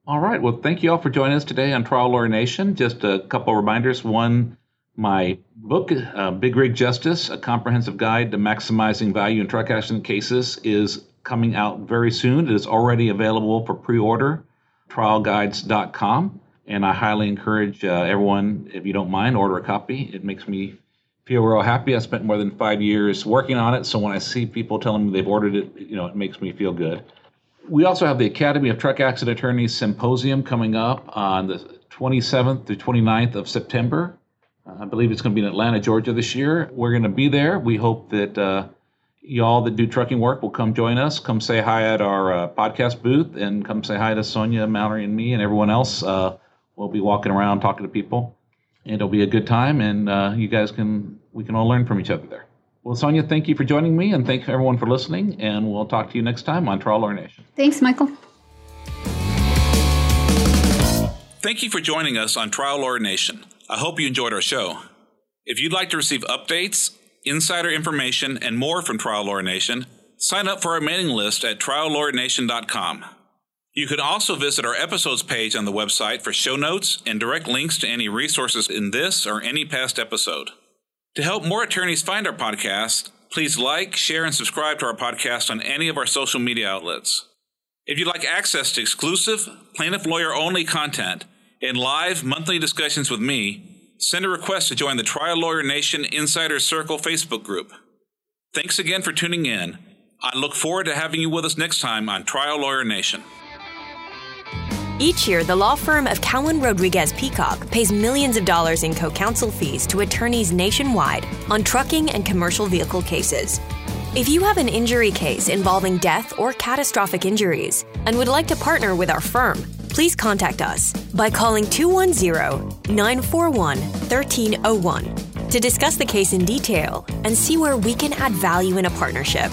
All 0.07 0.21
right. 0.21 0.40
Well, 0.40 0.61
thank 0.62 0.83
you 0.83 0.90
all 0.90 0.99
for 0.99 1.11
joining 1.11 1.37
us 1.37 1.44
today 1.44 1.73
on 1.73 1.85
Trial 1.85 2.09
Lawyer 2.09 2.29
Nation. 2.29 2.75
Just 2.75 3.05
a 3.05 3.21
couple 3.29 3.55
reminders. 3.55 4.03
One, 4.03 4.57
my 4.97 5.38
book, 5.55 5.92
uh, 5.92 6.31
Big 6.31 6.57
Rig 6.57 6.75
Justice, 6.75 7.29
a 7.29 7.37
comprehensive 7.37 7.99
guide 7.99 8.31
to 8.31 8.38
maximizing 8.38 9.12
value 9.12 9.42
in 9.42 9.49
truck 9.49 9.71
accident 9.71 10.05
cases, 10.05 10.59
is 10.64 11.05
coming 11.25 11.55
out 11.55 11.81
very 11.81 12.11
soon. 12.11 12.49
It 12.49 12.55
is 12.55 12.66
already 12.66 13.11
available 13.11 13.66
for 13.66 13.75
pre 13.75 13.99
order, 13.99 14.44
trialguides.com. 14.88 16.40
And 16.68 16.85
I 16.85 16.92
highly 16.92 17.29
encourage 17.29 17.85
uh, 17.85 18.02
everyone, 18.02 18.71
if 18.75 18.85
you 18.85 18.92
don't 18.92 19.10
mind, 19.10 19.37
order 19.37 19.56
a 19.56 19.62
copy. 19.62 20.10
It 20.12 20.23
makes 20.23 20.46
me 20.46 20.77
feel 21.25 21.42
real 21.42 21.62
happy. 21.62 21.96
I 21.96 21.98
spent 21.98 22.25
more 22.25 22.37
than 22.37 22.50
five 22.56 22.83
years 22.83 23.25
working 23.25 23.56
on 23.56 23.75
it, 23.75 23.85
so 23.85 23.98
when 23.98 24.12
I 24.12 24.19
see 24.19 24.44
people 24.44 24.79
telling 24.79 25.06
me 25.06 25.12
they've 25.12 25.27
ordered 25.27 25.54
it, 25.54 25.73
you 25.77 25.96
know, 25.96 26.06
it 26.06 26.14
makes 26.14 26.40
me 26.40 26.52
feel 26.52 26.73
good. 26.73 27.02
We 27.69 27.85
also 27.85 28.06
have 28.06 28.19
the 28.19 28.27
Academy 28.27 28.69
of 28.69 28.79
Truck 28.79 29.00
Accident 29.00 29.38
Attorneys 29.38 29.75
Symposium 29.75 30.42
coming 30.42 30.77
up 30.77 31.04
on 31.16 31.46
the 31.46 31.79
27th 31.90 32.66
to 32.66 32.77
29th 32.77 33.35
of 33.35 33.48
September. 33.48 34.19
I 34.81 34.85
believe 34.85 35.10
it's 35.10 35.23
going 35.23 35.35
to 35.35 35.40
be 35.40 35.44
in 35.44 35.50
Atlanta, 35.50 35.81
Georgia 35.81 36.12
this 36.12 36.35
year. 36.35 36.71
We're 36.73 36.90
going 36.90 37.02
to 37.02 37.08
be 37.08 37.29
there. 37.29 37.58
We 37.58 37.77
hope 37.77 38.10
that 38.10 38.37
uh, 38.37 38.69
y'all 39.23 39.62
that 39.62 39.77
do 39.77 39.87
trucking 39.87 40.21
work 40.21 40.42
will 40.42 40.50
come 40.50 40.75
join 40.75 40.98
us. 40.98 41.19
Come 41.19 41.40
say 41.40 41.60
hi 41.60 41.83
at 41.85 42.02
our 42.02 42.33
uh, 42.33 42.48
podcast 42.48 43.02
booth 43.02 43.37
and 43.37 43.64
come 43.64 43.83
say 43.83 43.96
hi 43.96 44.14
to 44.14 44.23
Sonia, 44.23 44.66
Mallory, 44.66 45.04
and 45.04 45.16
me 45.16 45.33
and 45.33 45.42
everyone 45.42 45.71
else. 45.71 46.02
Uh, 46.02 46.37
we'll 46.79 46.88
be 46.88 47.00
walking 47.00 47.33
around 47.33 47.60
talking 47.60 47.85
to 47.85 47.92
people. 47.92 48.37
And 48.85 48.94
it'll 48.94 49.08
be 49.08 49.22
a 49.22 49.26
good 49.26 49.46
time, 49.46 49.81
and 49.81 50.08
uh, 50.08 50.33
you 50.35 50.48
guys 50.48 50.70
can 50.70 51.18
we 51.33 51.44
can 51.44 51.54
all 51.54 51.68
learn 51.68 51.85
from 51.85 52.00
each 52.00 52.10
other 52.10 52.26
there. 52.26 52.46
Well, 52.85 52.94
Sonia, 52.94 53.22
thank 53.22 53.48
you 53.48 53.54
for 53.54 53.64
joining 53.64 53.96
me, 53.96 54.12
and 54.12 54.24
thank 54.24 54.48
everyone 54.48 54.79
for 54.79 54.87
listening. 54.87 55.42
And 55.42 55.70
we'll 55.70 55.85
talk 55.85 56.10
to 56.10 56.16
you 56.16 56.22
next 56.22 56.42
time 56.42 56.68
on 56.68 56.79
Trial 56.79 57.00
Lawyer 57.00 57.14
Nation. 57.14 57.44
Thanks, 57.54 57.83
Michael. 57.83 58.08
Thank 61.40 61.62
you 61.62 61.70
for 61.70 61.81
joining 61.81 62.16
us 62.16 62.37
on 62.37 62.50
Trial 62.50 62.81
Lawyer 62.81 62.98
Nation. 62.98 63.44
I 63.68 63.76
hope 63.76 64.00
you 64.00 64.06
enjoyed 64.06 64.33
our 64.33 64.40
show. 64.40 64.79
If 65.44 65.60
you'd 65.60 65.72
like 65.72 65.90
to 65.90 65.96
receive 65.96 66.22
updates, 66.22 66.96
insider 67.24 67.70
information, 67.70 68.38
and 68.38 68.56
more 68.56 68.81
from 68.81 68.96
Trial 68.96 69.24
Lawyer 69.26 69.42
Nation, 69.42 69.87
sign 70.16 70.48
up 70.48 70.62
for 70.62 70.72
our 70.72 70.81
mailing 70.81 71.08
list 71.08 71.44
at 71.44 71.58
triallawyernation.com. 71.58 73.04
You 73.79 73.87
can 73.87 74.00
also 74.00 74.35
visit 74.35 74.64
our 74.64 74.74
episodes 74.74 75.22
page 75.22 75.54
on 75.54 75.64
the 75.64 75.70
website 75.70 76.20
for 76.20 76.33
show 76.33 76.56
notes 76.56 77.00
and 77.06 77.20
direct 77.20 77.46
links 77.46 77.79
to 77.79 77.87
any 77.87 78.08
resources 78.08 78.68
in 78.68 78.90
this 78.90 79.24
or 79.24 79.40
any 79.40 79.64
past 79.64 80.00
episode. 80.00 80.50
To 81.14 81.22
help 81.22 81.44
more 81.44 81.62
attorneys 81.62 82.02
find 82.02 82.26
our 82.26 82.33
podcast, 82.33 83.10
please 83.31 83.56
like, 83.56 83.94
share, 83.94 84.24
and 84.24 84.35
subscribe 84.35 84.81
to 84.81 84.87
our 84.87 84.96
podcast 84.96 85.48
on 85.48 85.62
any 85.62 85.87
of 85.87 85.96
our 85.96 86.06
social 86.06 86.40
media 86.40 86.68
outlets. 86.68 87.26
If 87.87 88.00
you'd 88.00 88.08
like 88.08 88.24
access 88.24 88.72
to 88.72 88.81
exclusive, 88.81 89.48
plaintiff 89.76 90.06
lawyer 90.06 90.35
only 90.35 90.64
content 90.64 91.26
and 91.62 91.76
live 91.76 92.24
monthly 92.24 92.58
discussions 92.58 93.12
with 93.12 93.20
me, 93.20 93.94
send 93.98 94.24
a 94.24 94.29
request 94.29 94.66
to 94.70 94.74
join 94.74 94.96
the 94.96 95.04
Trial 95.04 95.38
Lawyer 95.38 95.62
Nation 95.62 96.04
Insider 96.04 96.58
Circle 96.58 96.98
Facebook 96.98 97.44
group. 97.44 97.70
Thanks 98.52 98.81
again 98.81 99.02
for 99.02 99.12
tuning 99.12 99.46
in. 99.46 99.79
I 100.20 100.37
look 100.37 100.56
forward 100.56 100.87
to 100.87 100.96
having 100.96 101.20
you 101.20 101.31
with 101.31 101.44
us 101.44 101.56
next 101.56 101.79
time 101.79 102.08
on 102.08 102.24
Trial 102.24 102.60
Lawyer 102.60 102.83
Nation. 102.83 103.22
Each 105.01 105.29
year, 105.29 105.44
the 105.44 105.55
law 105.55 105.77
firm 105.77 106.09
of 106.09 106.21
Cowen 106.21 106.61
Rodriguez 106.61 107.13
Peacock 107.13 107.71
pays 107.71 107.92
millions 107.92 108.37
of 108.37 108.44
dollars 108.44 108.83
in 108.83 108.92
co 108.92 109.11
counsel 109.11 109.49
fees 109.49 109.87
to 109.87 110.01
attorneys 110.01 110.51
nationwide 110.51 111.25
on 111.49 111.63
trucking 111.63 112.11
and 112.11 112.27
commercial 112.27 112.67
vehicle 112.67 113.03
cases. 113.03 113.61
If 114.17 114.29
you 114.29 114.42
have 114.42 114.57
an 114.57 114.69
injury 114.69 115.13
case 115.13 115.49
involving 115.49 115.99
death 115.99 116.37
or 116.37 116.53
catastrophic 116.53 117.25
injuries 117.25 117.85
and 118.07 118.19
would 118.19 118.27
like 118.27 118.49
to 118.49 118.57
partner 118.57 118.96
with 118.96 119.09
our 119.09 119.21
firm, 119.21 119.59
please 119.88 120.17
contact 120.17 120.61
us 120.63 120.92
by 121.15 121.31
calling 121.31 121.65
210 121.71 122.96
941 122.96 123.79
1301 123.79 125.51
to 125.51 125.61
discuss 125.61 125.96
the 125.96 126.05
case 126.05 126.33
in 126.33 126.44
detail 126.44 127.07
and 127.23 127.37
see 127.37 127.57
where 127.57 127.77
we 127.77 127.94
can 127.94 128.13
add 128.15 128.33
value 128.33 128.79
in 128.79 128.87
a 128.87 128.90
partnership. 128.90 129.53